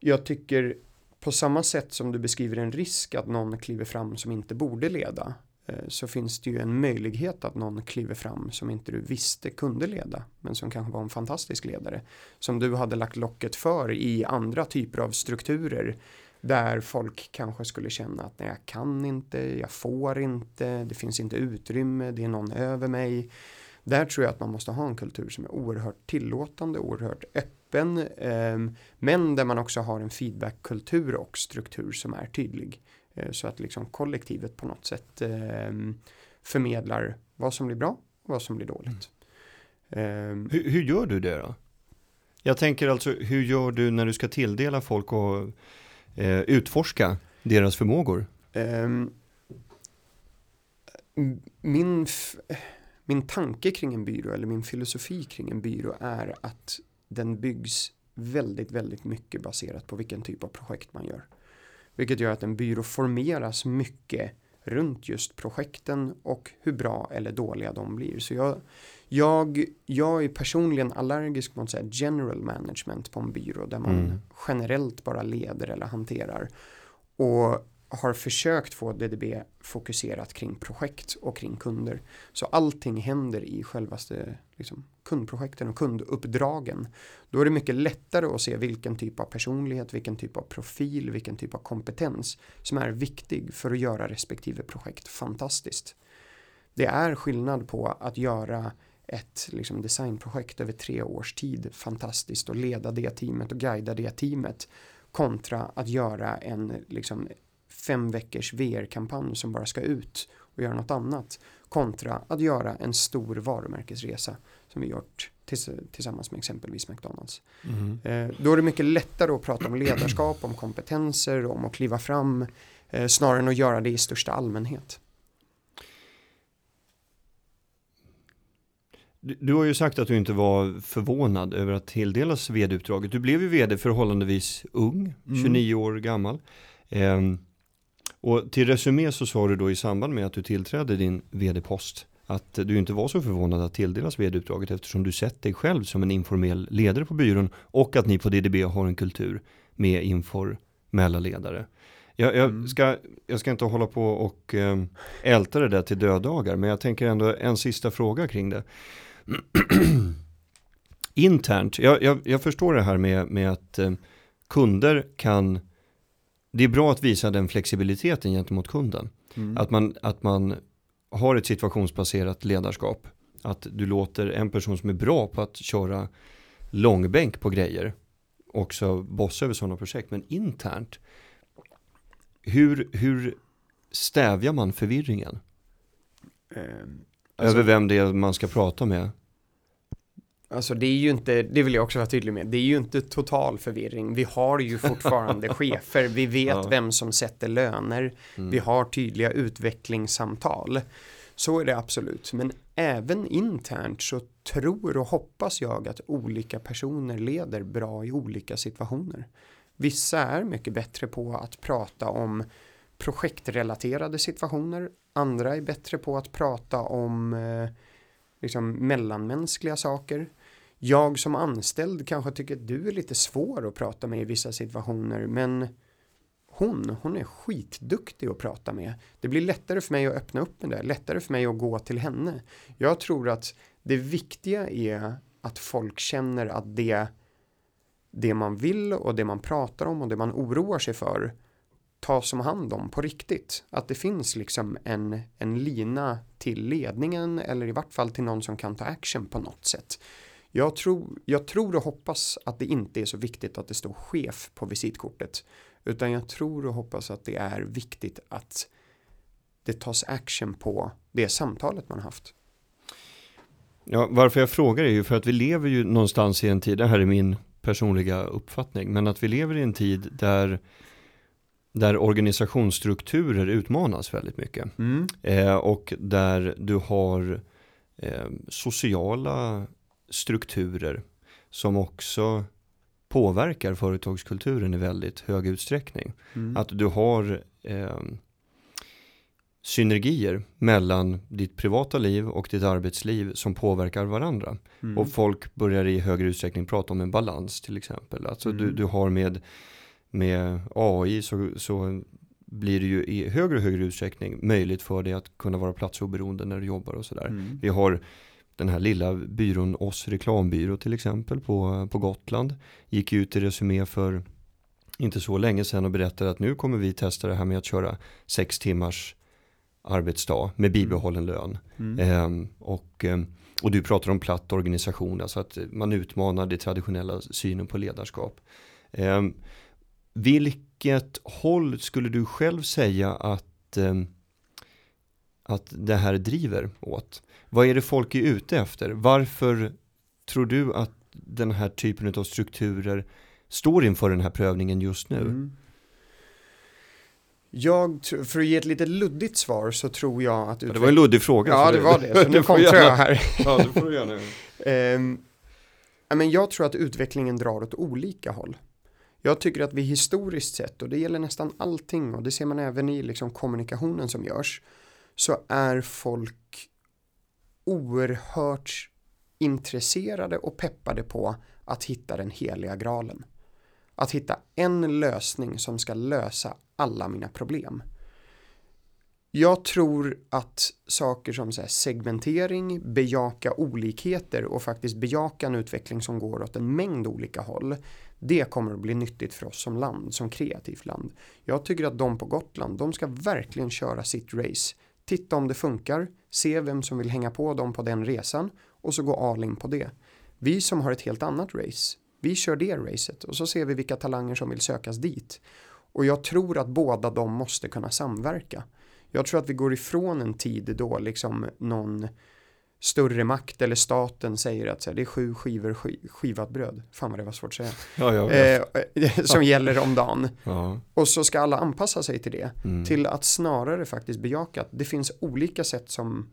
jag 0.00 0.24
tycker 0.24 0.76
på 1.20 1.32
samma 1.32 1.62
sätt 1.62 1.92
som 1.92 2.12
du 2.12 2.18
beskriver 2.18 2.56
en 2.56 2.72
risk 2.72 3.14
att 3.14 3.26
någon 3.26 3.58
kliver 3.58 3.84
fram 3.84 4.16
som 4.16 4.32
inte 4.32 4.54
borde 4.54 4.88
leda 4.88 5.34
Eh, 5.68 5.74
så 5.88 6.06
finns 6.06 6.40
det 6.40 6.50
ju 6.50 6.58
en 6.58 6.80
möjlighet 6.80 7.44
att 7.44 7.54
någon 7.54 7.82
kliver 7.82 8.14
fram 8.14 8.50
som 8.52 8.70
inte 8.70 8.92
du 8.92 9.00
visste 9.00 9.50
kunde 9.50 9.86
leda 9.86 10.24
men 10.40 10.54
som 10.54 10.70
kanske 10.70 10.92
var 10.92 11.02
en 11.02 11.08
fantastisk 11.08 11.64
ledare 11.64 12.02
som 12.38 12.58
du 12.58 12.76
hade 12.76 12.96
lagt 12.96 13.16
locket 13.16 13.56
för 13.56 13.92
i 13.92 14.24
andra 14.24 14.64
typer 14.64 14.98
av 14.98 15.10
strukturer 15.10 15.96
där 16.40 16.80
folk 16.80 17.28
kanske 17.32 17.64
skulle 17.64 17.90
känna 17.90 18.22
att 18.22 18.38
nej, 18.38 18.48
jag 18.48 18.66
kan 18.66 19.04
inte, 19.04 19.58
jag 19.58 19.70
får 19.70 20.20
inte, 20.20 20.84
det 20.84 20.94
finns 20.94 21.20
inte 21.20 21.36
utrymme, 21.36 22.10
det 22.10 22.24
är 22.24 22.28
någon 22.28 22.52
över 22.52 22.88
mig. 22.88 23.30
Där 23.84 24.04
tror 24.04 24.24
jag 24.24 24.32
att 24.32 24.40
man 24.40 24.50
måste 24.50 24.70
ha 24.70 24.86
en 24.86 24.96
kultur 24.96 25.28
som 25.28 25.44
är 25.44 25.52
oerhört 25.52 26.06
tillåtande, 26.06 26.78
oerhört 26.78 27.24
öppen, 27.34 27.98
eh, 27.98 28.58
men 28.98 29.36
där 29.36 29.44
man 29.44 29.58
också 29.58 29.80
har 29.80 30.00
en 30.00 30.10
feedbackkultur 30.10 31.14
och 31.14 31.38
struktur 31.38 31.92
som 31.92 32.14
är 32.14 32.26
tydlig. 32.26 32.82
Eh, 33.18 33.30
så 33.30 33.46
att 33.46 33.60
liksom 33.60 33.86
kollektivet 33.86 34.56
på 34.56 34.66
något 34.66 34.86
sätt 34.86 35.22
ehm, 35.22 35.98
förmedlar 36.42 37.16
vad 37.36 37.54
som 37.54 37.66
blir 37.66 37.76
bra 37.76 37.98
och 38.22 38.30
vad 38.30 38.42
som 38.42 38.56
blir 38.56 38.66
dåligt. 38.66 39.10
Mm. 39.90 40.50
Hur, 40.50 40.70
hur, 40.70 40.82
gör 40.82 41.06
du 41.06 41.20
det 41.20 41.38
då? 41.38 41.54
Jag 42.42 42.56
tänker 42.56 42.88
alltså, 42.88 43.10
hur 43.10 43.42
gör 43.42 43.70
du 43.70 43.90
när 43.90 44.06
du 44.06 44.12
ska 44.12 44.28
tilldela 44.28 44.80
folk 44.80 45.12
och 45.12 45.50
eh, 46.14 46.40
utforska 46.40 47.16
deras 47.42 47.76
förmågor? 47.76 48.26
Um, 48.54 49.14
min, 51.60 52.06
min 53.04 53.26
tanke 53.26 53.70
kring 53.70 53.94
en 53.94 54.04
byrå 54.04 54.32
eller 54.32 54.46
min 54.46 54.62
filosofi 54.62 55.24
kring 55.24 55.50
en 55.50 55.60
byrå 55.60 55.94
är 56.00 56.34
att 56.40 56.80
den 57.08 57.40
byggs 57.40 57.92
väldigt, 58.14 58.70
väldigt 58.72 59.04
mycket 59.04 59.42
baserat 59.42 59.86
på 59.86 59.96
vilken 59.96 60.22
typ 60.22 60.44
av 60.44 60.48
projekt 60.48 60.92
man 60.92 61.04
gör. 61.04 61.22
Vilket 61.98 62.20
gör 62.20 62.32
att 62.32 62.42
en 62.42 62.56
byrå 62.56 62.82
formeras 62.82 63.64
mycket 63.64 64.32
runt 64.62 65.08
just 65.08 65.36
projekten 65.36 66.14
och 66.22 66.50
hur 66.60 66.72
bra 66.72 67.10
eller 67.12 67.32
dåliga 67.32 67.72
de 67.72 67.96
blir. 67.96 68.18
Så 68.18 68.34
jag, 68.34 68.60
jag, 69.08 69.64
jag 69.86 70.24
är 70.24 70.28
personligen 70.28 70.92
allergisk 70.92 71.56
mot 71.56 71.70
säga 71.70 71.88
general 71.92 72.40
management 72.40 73.10
på 73.10 73.20
en 73.20 73.32
byrå 73.32 73.66
där 73.66 73.78
man 73.78 73.98
mm. 73.98 74.18
generellt 74.48 75.04
bara 75.04 75.22
leder 75.22 75.70
eller 75.70 75.86
hanterar. 75.86 76.48
Och 77.16 77.68
har 77.88 78.12
försökt 78.12 78.74
få 78.74 78.92
DDB 78.92 79.24
fokuserat 79.60 80.32
kring 80.32 80.54
projekt 80.54 81.16
och 81.22 81.36
kring 81.36 81.56
kunder. 81.56 82.02
Så 82.32 82.46
allting 82.46 82.96
händer 82.96 83.40
i 83.44 83.62
självaste 83.62 84.38
liksom, 84.56 84.84
kundprojekten 85.02 85.68
och 85.68 85.76
kunduppdragen. 85.76 86.88
Då 87.30 87.40
är 87.40 87.44
det 87.44 87.50
mycket 87.50 87.74
lättare 87.74 88.26
att 88.26 88.40
se 88.40 88.56
vilken 88.56 88.96
typ 88.96 89.20
av 89.20 89.24
personlighet, 89.24 89.94
vilken 89.94 90.16
typ 90.16 90.36
av 90.36 90.42
profil, 90.42 91.10
vilken 91.10 91.36
typ 91.36 91.54
av 91.54 91.58
kompetens 91.58 92.38
som 92.62 92.78
är 92.78 92.90
viktig 92.90 93.54
för 93.54 93.70
att 93.70 93.78
göra 93.78 94.08
respektive 94.08 94.62
projekt 94.62 95.08
fantastiskt. 95.08 95.96
Det 96.74 96.86
är 96.86 97.14
skillnad 97.14 97.68
på 97.68 97.86
att 97.86 98.18
göra 98.18 98.72
ett 99.06 99.48
liksom, 99.52 99.82
designprojekt 99.82 100.60
över 100.60 100.72
tre 100.72 101.02
års 101.02 101.34
tid 101.34 101.68
fantastiskt 101.72 102.48
och 102.48 102.56
leda 102.56 102.90
det 102.90 103.10
teamet 103.10 103.52
och 103.52 103.58
guida 103.58 103.94
det 103.94 104.10
teamet 104.10 104.68
kontra 105.12 105.62
att 105.74 105.88
göra 105.88 106.36
en 106.36 106.84
liksom, 106.88 107.28
fem 107.68 108.10
veckors 108.10 108.52
VR-kampanj 108.54 109.36
som 109.36 109.52
bara 109.52 109.66
ska 109.66 109.80
ut 109.80 110.28
och 110.34 110.62
göra 110.62 110.74
något 110.74 110.90
annat 110.90 111.38
kontra 111.68 112.22
att 112.28 112.40
göra 112.40 112.74
en 112.74 112.94
stor 112.94 113.36
varumärkesresa 113.36 114.36
som 114.68 114.82
vi 114.82 114.88
gjort 114.88 115.30
tillsammans 115.90 116.30
med 116.30 116.38
exempelvis 116.38 116.88
McDonalds. 116.88 117.42
Mm. 117.64 118.00
Eh, 118.04 118.36
då 118.42 118.52
är 118.52 118.56
det 118.56 118.62
mycket 118.62 118.84
lättare 118.84 119.32
att 119.32 119.42
prata 119.42 119.66
om 119.66 119.74
ledarskap, 119.74 120.44
om 120.44 120.54
kompetenser, 120.54 121.46
om 121.46 121.64
att 121.64 121.72
kliva 121.72 121.98
fram 121.98 122.46
eh, 122.90 123.06
snarare 123.06 123.38
än 123.38 123.48
att 123.48 123.56
göra 123.56 123.80
det 123.80 123.90
i 123.90 123.98
största 123.98 124.32
allmänhet. 124.32 125.00
Du 129.20 129.54
har 129.54 129.64
ju 129.64 129.74
sagt 129.74 129.98
att 129.98 130.08
du 130.08 130.16
inte 130.16 130.32
var 130.32 130.80
förvånad 130.80 131.54
över 131.54 131.72
att 131.72 131.86
tilldelas 131.86 132.50
vd-uppdraget. 132.50 133.12
Du 133.12 133.18
blev 133.18 133.42
ju 133.42 133.48
vd 133.48 133.78
förhållandevis 133.78 134.66
ung, 134.72 135.14
29 135.24 135.72
mm. 135.72 135.84
år 135.84 135.98
gammal. 135.98 136.40
Um, 136.90 137.38
och 138.28 138.52
till 138.52 138.66
resumé 138.66 139.12
så 139.12 139.26
sa 139.26 139.48
du 139.48 139.56
då 139.56 139.70
i 139.70 139.76
samband 139.76 140.14
med 140.14 140.26
att 140.26 140.32
du 140.32 140.42
tillträdde 140.42 140.96
din 140.96 141.22
vd-post 141.30 142.06
att 142.26 142.54
du 142.54 142.78
inte 142.78 142.92
var 142.92 143.08
så 143.08 143.22
förvånad 143.22 143.60
att 143.60 143.74
tilldelas 143.74 144.18
vd-uppdraget 144.18 144.70
eftersom 144.70 145.02
du 145.02 145.12
sett 145.12 145.42
dig 145.42 145.54
själv 145.54 145.84
som 145.84 146.02
en 146.02 146.10
informell 146.10 146.68
ledare 146.70 147.04
på 147.04 147.14
byrån 147.14 147.50
och 147.56 147.96
att 147.96 148.06
ni 148.06 148.18
på 148.18 148.28
DDB 148.28 148.56
har 148.64 148.86
en 148.86 148.94
kultur 148.94 149.42
med 149.74 150.04
informella 150.04 151.18
ledare. 151.18 151.66
Jag, 152.16 152.36
jag, 152.36 152.44
mm. 152.44 152.68
ska, 152.68 152.96
jag 153.26 153.40
ska 153.40 153.50
inte 153.50 153.64
hålla 153.64 153.86
på 153.86 154.08
och 154.08 154.54
eh, 154.54 154.82
älta 155.22 155.60
det 155.60 155.68
där 155.68 155.82
till 155.82 155.98
döddagar 155.98 156.56
men 156.56 156.70
jag 156.70 156.80
tänker 156.80 157.06
ändå 157.06 157.34
en 157.40 157.56
sista 157.56 157.90
fråga 157.90 158.28
kring 158.28 158.50
det. 158.50 158.62
Internt, 161.14 161.78
jag, 161.78 162.02
jag, 162.02 162.18
jag, 162.24 162.42
förstår 162.42 162.74
det 162.74 162.82
här 162.82 162.96
med, 162.96 163.30
med 163.30 163.50
att 163.50 163.78
eh, 163.78 163.92
kunder 164.48 165.06
kan 165.16 165.60
det 166.52 166.64
är 166.64 166.68
bra 166.68 166.92
att 166.92 167.02
visa 167.02 167.30
den 167.30 167.48
flexibiliteten 167.48 168.32
gentemot 168.32 168.68
kunden. 168.68 169.10
Mm. 169.34 169.56
Att, 169.56 169.70
man, 169.70 169.94
att 170.02 170.22
man 170.22 170.54
har 171.10 171.36
ett 171.36 171.46
situationsbaserat 171.46 172.44
ledarskap. 172.44 173.08
Att 173.42 173.66
du 173.72 173.86
låter 173.86 174.26
en 174.26 174.50
person 174.50 174.78
som 174.78 174.90
är 174.90 174.94
bra 174.94 175.26
på 175.26 175.42
att 175.42 175.56
köra 175.56 176.08
långbänk 176.70 177.40
på 177.40 177.50
grejer 177.50 177.94
också 178.52 179.02
bossa 179.02 179.44
över 179.44 179.54
sådana 179.54 179.76
projekt. 179.76 180.10
Men 180.10 180.24
internt, 180.28 180.98
hur, 182.42 182.88
hur 182.92 183.34
stävjar 183.90 184.52
man 184.52 184.72
förvirringen? 184.72 185.38
Um, 186.56 187.04
alltså, 187.36 187.58
över 187.58 187.62
vem 187.62 187.88
det 187.88 187.98
är 187.98 188.12
man 188.12 188.34
ska 188.34 188.46
prata 188.46 188.86
med? 188.86 189.10
Alltså 190.50 190.74
det 190.74 190.86
är 190.86 190.96
ju 190.96 191.10
inte, 191.10 191.42
det 191.42 191.62
vill 191.62 191.74
jag 191.74 191.84
också 191.84 191.98
vara 191.98 192.06
tydlig 192.06 192.32
med, 192.32 192.46
det 192.46 192.58
är 192.58 192.62
ju 192.62 192.76
inte 192.76 193.00
total 193.00 193.58
förvirring. 193.58 194.14
Vi 194.14 194.24
har 194.24 194.58
ju 194.58 194.78
fortfarande 194.78 195.48
chefer, 195.54 196.08
vi 196.08 196.26
vet 196.26 196.48
ja. 196.48 196.66
vem 196.70 196.92
som 196.92 197.12
sätter 197.12 197.48
löner, 197.48 198.14
mm. 198.36 198.50
vi 198.50 198.58
har 198.58 198.84
tydliga 198.84 199.30
utvecklingssamtal. 199.30 200.80
Så 201.34 201.60
är 201.60 201.64
det 201.64 201.76
absolut, 201.76 202.32
men 202.32 202.52
även 202.74 203.26
internt 203.26 204.02
så 204.02 204.20
tror 204.52 204.96
och 204.96 205.06
hoppas 205.06 205.60
jag 205.60 205.88
att 205.88 206.00
olika 206.06 206.60
personer 206.60 207.18
leder 207.18 207.62
bra 207.62 208.04
i 208.04 208.12
olika 208.12 208.56
situationer. 208.56 209.24
Vissa 209.76 210.18
är 210.18 210.44
mycket 210.44 210.72
bättre 210.72 211.06
på 211.06 211.34
att 211.34 211.60
prata 211.60 212.08
om 212.08 212.44
projektrelaterade 212.98 214.18
situationer, 214.18 214.90
andra 215.12 215.56
är 215.56 215.60
bättre 215.60 215.98
på 215.98 216.16
att 216.16 216.32
prata 216.32 216.80
om 216.80 217.34
eh, 217.34 217.68
liksom 218.40 218.70
mellanmänskliga 218.70 219.76
saker 219.76 220.28
jag 220.78 221.18
som 221.18 221.34
anställd 221.34 222.08
kanske 222.08 222.30
tycker 222.30 222.56
att 222.56 222.66
du 222.66 222.88
är 222.88 222.92
lite 222.92 223.14
svår 223.14 223.66
att 223.68 223.74
prata 223.74 224.06
med 224.06 224.20
i 224.20 224.24
vissa 224.24 224.52
situationer 224.52 225.26
men 225.26 225.68
hon, 226.46 226.96
hon 227.02 227.16
är 227.16 227.24
skitduktig 227.24 228.28
att 228.28 228.38
prata 228.38 228.72
med. 228.72 228.94
Det 229.20 229.28
blir 229.28 229.40
lättare 229.40 229.80
för 229.80 229.92
mig 229.92 230.06
att 230.06 230.14
öppna 230.14 230.40
upp 230.40 230.62
med 230.62 230.70
det, 230.70 230.82
lättare 230.82 231.20
för 231.20 231.32
mig 231.32 231.46
att 231.46 231.58
gå 231.58 231.78
till 231.78 231.98
henne. 231.98 232.42
Jag 232.78 233.00
tror 233.00 233.28
att 233.28 233.54
det 233.82 233.96
viktiga 233.96 234.68
är 234.68 235.16
att 235.40 235.58
folk 235.58 235.98
känner 235.98 236.46
att 236.46 236.76
det, 236.76 237.06
det 238.10 238.34
man 238.34 238.56
vill 238.56 238.92
och 238.92 239.14
det 239.14 239.24
man 239.24 239.38
pratar 239.38 239.86
om 239.86 240.02
och 240.02 240.08
det 240.08 240.16
man 240.16 240.32
oroar 240.32 240.78
sig 240.78 240.94
för 240.94 241.34
tas 242.00 242.32
om 242.32 242.40
hand 242.40 242.72
om 242.72 242.90
på 242.90 243.02
riktigt. 243.02 243.64
Att 243.70 243.88
det 243.88 243.94
finns 243.94 244.36
liksom 244.36 244.78
en, 244.84 245.20
en 245.38 245.58
lina 245.58 246.18
till 246.38 246.68
ledningen 246.68 247.38
eller 247.38 247.66
i 247.66 247.72
vart 247.72 247.92
fall 247.92 248.10
till 248.10 248.24
någon 248.24 248.42
som 248.42 248.56
kan 248.56 248.76
ta 248.76 248.84
action 248.84 249.26
på 249.26 249.38
något 249.38 249.66
sätt. 249.66 249.98
Jag 250.52 250.76
tror, 250.76 251.18
jag 251.24 251.46
tror 251.46 251.76
och 251.76 251.82
hoppas 251.82 252.38
att 252.46 252.58
det 252.58 252.64
inte 252.64 253.00
är 253.00 253.04
så 253.04 253.16
viktigt 253.16 253.58
att 253.58 253.68
det 253.68 253.74
står 253.74 253.92
chef 253.92 254.50
på 254.54 254.66
visitkortet. 254.66 255.44
Utan 255.84 256.12
jag 256.12 256.28
tror 256.28 256.66
och 256.66 256.74
hoppas 256.74 257.10
att 257.10 257.24
det 257.24 257.36
är 257.36 257.60
viktigt 257.60 258.18
att 258.28 258.68
det 259.64 259.80
tas 259.80 260.04
action 260.04 260.54
på 260.54 260.90
det 261.12 261.28
samtalet 261.28 261.88
man 261.88 261.98
haft. 262.00 262.34
Ja, 263.84 264.08
varför 264.10 264.40
jag 264.40 264.50
frågar 264.50 264.84
är 264.84 264.88
ju 264.90 265.04
för 265.04 265.16
att 265.16 265.26
vi 265.26 265.32
lever 265.32 265.68
ju 265.68 265.84
någonstans 265.84 266.44
i 266.44 266.48
en 266.48 266.60
tid, 266.60 266.78
det 266.78 266.86
här 266.86 267.00
är 267.00 267.06
min 267.06 267.36
personliga 267.60 268.22
uppfattning, 268.22 268.92
men 268.92 269.06
att 269.06 269.22
vi 269.22 269.28
lever 269.28 269.54
i 269.54 269.62
en 269.62 269.72
tid 269.72 270.08
där 270.12 270.60
där 271.72 271.96
organisationsstrukturer 271.96 273.46
utmanas 273.46 274.14
väldigt 274.14 274.36
mycket. 274.36 274.78
Mm. 274.78 275.06
Eh, 275.22 275.56
och 275.56 275.94
där 275.98 276.54
du 276.58 276.76
har 276.76 277.40
eh, 277.96 278.26
sociala 278.48 279.66
strukturer 280.08 281.02
som 281.50 281.76
också 281.76 282.44
påverkar 283.08 283.74
företagskulturen 283.74 284.74
i 284.74 284.76
väldigt 284.76 285.20
hög 285.20 285.46
utsträckning. 285.46 286.12
Mm. 286.34 286.56
Att 286.56 286.68
du 286.78 286.86
har 286.86 287.42
eh, 287.62 288.00
synergier 289.62 290.42
mellan 290.58 291.18
ditt 291.28 291.56
privata 291.56 291.98
liv 291.98 292.28
och 292.28 292.48
ditt 292.50 292.62
arbetsliv 292.62 293.32
som 293.34 293.54
påverkar 293.54 294.04
varandra. 294.04 294.56
Mm. 294.82 294.98
Och 294.98 295.10
folk 295.10 295.54
börjar 295.54 295.84
i 295.84 295.98
högre 295.98 296.28
utsträckning 296.28 296.66
prata 296.66 296.92
om 296.92 297.00
en 297.00 297.10
balans 297.10 297.60
till 297.60 297.76
exempel. 297.76 298.26
Alltså 298.26 298.50
mm. 298.50 298.62
du, 298.62 298.72
du 298.72 298.84
har 298.84 299.10
med, 299.10 299.40
med 300.10 300.60
AI 300.74 301.22
så, 301.22 301.50
så 301.56 302.02
blir 302.46 302.80
det 302.80 302.86
ju 302.86 303.04
i 303.04 303.28
högre 303.28 303.56
och 303.56 303.62
högre 303.62 303.84
utsträckning 303.84 304.38
möjligt 304.42 304.82
för 304.82 305.02
dig 305.02 305.12
att 305.12 305.38
kunna 305.38 305.58
vara 305.58 305.72
platsoberoende 305.72 306.44
när 306.44 306.60
du 306.60 306.66
jobbar 306.66 306.92
och 306.92 307.06
sådär. 307.06 307.26
Mm. 307.26 307.58
Vi 307.62 307.68
har 307.68 308.00
den 308.58 308.68
här 308.68 308.78
lilla 308.78 309.14
byrån 309.14 309.76
Oss 309.80 310.08
reklambyrå 310.08 310.76
till 310.76 310.92
exempel 310.92 311.40
på, 311.40 311.88
på 311.90 311.98
Gotland. 311.98 312.54
Gick 312.88 313.12
ut 313.12 313.36
i 313.36 313.40
Resumé 313.40 313.86
för 313.86 314.22
inte 314.98 315.20
så 315.20 315.38
länge 315.38 315.64
sedan 315.64 315.84
och 315.84 315.90
berättade 315.90 316.30
att 316.30 316.38
nu 316.38 316.54
kommer 316.54 316.78
vi 316.78 316.92
testa 316.92 317.28
det 317.28 317.34
här 317.34 317.44
med 317.44 317.58
att 317.58 317.64
köra 317.64 317.96
sex 318.26 318.58
timmars 318.58 319.14
arbetsdag 319.82 320.50
med 320.56 320.72
bibehållen 320.72 321.26
lön. 321.26 321.58
Mm. 321.76 321.98
Eh, 321.98 322.48
och, 322.58 323.04
ehm, 323.04 323.26
och 323.62 323.70
du 323.70 323.82
pratar 323.82 324.10
om 324.10 324.20
platt 324.20 324.52
organisation, 324.52 325.20
alltså 325.20 325.40
att 325.40 325.58
man 325.72 325.92
utmanar 325.92 326.46
det 326.46 326.56
traditionella 326.56 327.20
synen 327.20 327.66
på 327.66 327.78
ledarskap. 327.78 328.40
Eh, 328.92 329.22
vilket 330.14 331.20
håll 331.24 331.80
skulle 331.80 332.08
du 332.08 332.24
själv 332.24 332.62
säga 332.62 333.12
att, 333.12 333.76
eh, 333.76 333.94
att 335.48 335.66
det 335.70 335.96
här 335.96 336.14
driver 336.14 336.70
åt? 336.80 337.22
Vad 337.50 337.66
är 337.66 337.74
det 337.74 337.82
folk 337.82 338.14
är 338.14 338.20
ute 338.20 338.58
efter? 338.58 338.90
Varför 338.90 339.72
tror 340.28 340.46
du 340.46 340.74
att 340.74 340.90
den 341.12 341.50
här 341.50 341.68
typen 341.68 342.14
av 342.16 342.24
strukturer 342.24 343.04
står 343.48 343.84
inför 343.84 344.10
den 344.10 344.20
här 344.20 344.30
prövningen 344.30 344.80
just 344.80 345.10
nu? 345.10 345.20
Mm. 345.20 345.52
Jag, 347.50 348.00
för 348.24 348.40
att 348.40 348.46
ge 348.46 348.56
ett 348.56 348.64
lite 348.64 348.86
luddigt 348.86 349.36
svar 349.36 349.70
så 349.70 349.88
tror 349.88 350.22
jag 350.22 350.48
att... 350.48 350.62
Ja, 350.62 350.72
det 350.72 350.78
var 350.78 350.88
en 350.88 350.94
luddig 350.94 351.22
fråga. 351.22 351.52
Ja, 351.52 351.72
det 351.72 351.80
var 351.80 351.98
det. 352.14 352.24
Så 352.24 352.28
nu 352.28 352.42
kontrar 352.42 352.82
jag 352.82 352.96
här. 352.96 353.22
ja, 353.44 353.58
det 353.58 353.80
får 353.80 353.90
du 353.90 353.94
gärna 353.94 354.14
um, 354.96 355.18
men 356.14 356.30
Jag 356.30 356.50
tror 356.50 356.66
att 356.66 356.74
utvecklingen 356.74 357.36
drar 357.36 357.62
åt 357.62 357.74
olika 357.74 358.30
håll. 358.30 358.56
Jag 359.22 359.40
tycker 359.40 359.60
att 359.60 359.74
vi 359.74 359.82
historiskt 359.82 360.54
sett, 360.54 360.82
och 360.82 360.88
det 360.88 360.98
gäller 360.98 361.18
nästan 361.18 361.52
allting, 361.56 362.14
och 362.14 362.22
det 362.22 362.30
ser 362.30 362.46
man 362.46 362.58
även 362.58 362.88
i 362.88 363.02
liksom 363.02 363.30
kommunikationen 363.30 364.08
som 364.08 364.24
görs, 364.24 364.62
så 365.20 365.36
är 365.48 365.80
folk 365.80 366.68
oerhört 367.64 368.90
intresserade 369.38 370.38
och 370.38 370.56
peppade 370.56 371.02
på 371.02 371.36
att 371.64 371.84
hitta 371.84 372.16
den 372.16 372.30
heliga 372.30 372.76
graalen. 372.76 373.24
Att 373.94 374.10
hitta 374.10 374.38
en 374.56 375.00
lösning 375.00 375.58
som 375.58 375.78
ska 375.78 375.94
lösa 375.94 376.56
alla 376.76 377.08
mina 377.08 377.28
problem. 377.28 377.82
Jag 379.30 379.64
tror 379.64 380.18
att 380.30 380.70
saker 380.86 381.32
som 381.32 381.52
så 381.52 381.62
segmentering, 381.66 382.94
bejaka 382.94 383.52
olikheter 383.52 384.44
och 384.44 384.62
faktiskt 384.62 384.96
bejaka 384.96 385.46
en 385.46 385.54
utveckling 385.54 386.02
som 386.02 386.18
går 386.18 386.42
åt 386.42 386.56
en 386.56 386.76
mängd 386.76 387.06
olika 387.06 387.40
håll. 387.40 387.76
Det 388.18 388.50
kommer 388.50 388.72
att 388.72 388.80
bli 388.80 388.94
nyttigt 388.94 389.34
för 389.34 389.46
oss 389.46 389.62
som 389.62 389.76
land, 389.76 390.14
som 390.14 390.30
kreativt 390.30 390.86
land. 390.86 391.12
Jag 391.44 391.64
tycker 391.64 391.84
att 391.84 391.98
de 391.98 392.18
på 392.18 392.26
Gotland, 392.26 392.78
de 392.78 392.92
ska 392.92 393.06
verkligen 393.06 393.70
köra 393.70 394.04
sitt 394.04 394.34
race. 394.34 394.74
Titta 395.08 395.36
om 395.36 395.48
det 395.48 395.54
funkar, 395.54 396.08
se 396.30 396.60
vem 396.60 396.82
som 396.82 396.98
vill 396.98 397.10
hänga 397.10 397.30
på 397.30 397.54
dem 397.54 397.72
på 397.72 397.82
den 397.82 398.04
resan 398.04 398.50
och 398.80 398.94
så 398.94 399.02
gå 399.02 399.16
all 399.16 399.44
in 399.44 399.56
på 399.56 399.68
det. 399.68 399.90
Vi 400.38 400.60
som 400.60 400.80
har 400.80 400.92
ett 400.92 401.00
helt 401.00 401.22
annat 401.22 401.54
race, 401.54 401.98
vi 402.20 402.34
kör 402.34 402.56
det 402.56 402.76
racet 402.76 403.24
och 403.24 403.36
så 403.36 403.46
ser 403.46 403.64
vi 403.64 403.74
vilka 403.74 403.96
talanger 403.96 404.34
som 404.34 404.50
vill 404.50 404.60
sökas 404.60 404.96
dit. 404.96 405.40
Och 405.92 406.04
jag 406.04 406.24
tror 406.24 406.58
att 406.58 406.68
båda 406.68 407.10
de 407.10 407.32
måste 407.32 407.68
kunna 407.68 407.90
samverka. 407.90 408.64
Jag 409.10 409.26
tror 409.26 409.40
att 409.40 409.50
vi 409.50 409.54
går 409.54 409.72
ifrån 409.72 410.20
en 410.20 410.34
tid 410.34 410.74
då 410.78 410.98
liksom 410.98 411.46
någon 411.58 412.08
större 412.80 413.24
makt 413.24 413.62
eller 413.62 413.74
staten 413.74 414.36
säger 414.36 414.66
att 414.66 414.82
så 414.82 414.90
här, 414.90 414.94
det 414.94 415.02
är 415.02 415.06
sju 415.06 415.34
skivor 415.34 415.74
skivat 416.08 416.50
bröd. 416.50 416.82
Fan 416.92 417.10
vad 417.10 417.20
det 417.20 417.24
var 417.24 417.32
svårt 417.32 417.48
att 417.48 417.54
säga. 417.54 417.72
Ja, 417.96 418.30
eh, 418.30 419.24
som 419.24 419.42
gäller 419.42 419.78
om 419.78 419.94
dagen. 419.94 420.28
Ja. 420.44 420.80
Och 420.94 421.08
så 421.08 421.24
ska 421.24 421.40
alla 421.40 421.58
anpassa 421.58 422.02
sig 422.02 422.18
till 422.18 422.32
det. 422.32 422.50
Mm. 422.64 422.84
Till 422.84 423.06
att 423.06 423.24
snarare 423.24 423.84
faktiskt 423.84 424.20
bejaka 424.20 424.60
att 424.60 424.68
det 424.70 424.84
finns 424.84 425.12
olika 425.20 425.64
sätt 425.64 425.90
som 425.90 426.30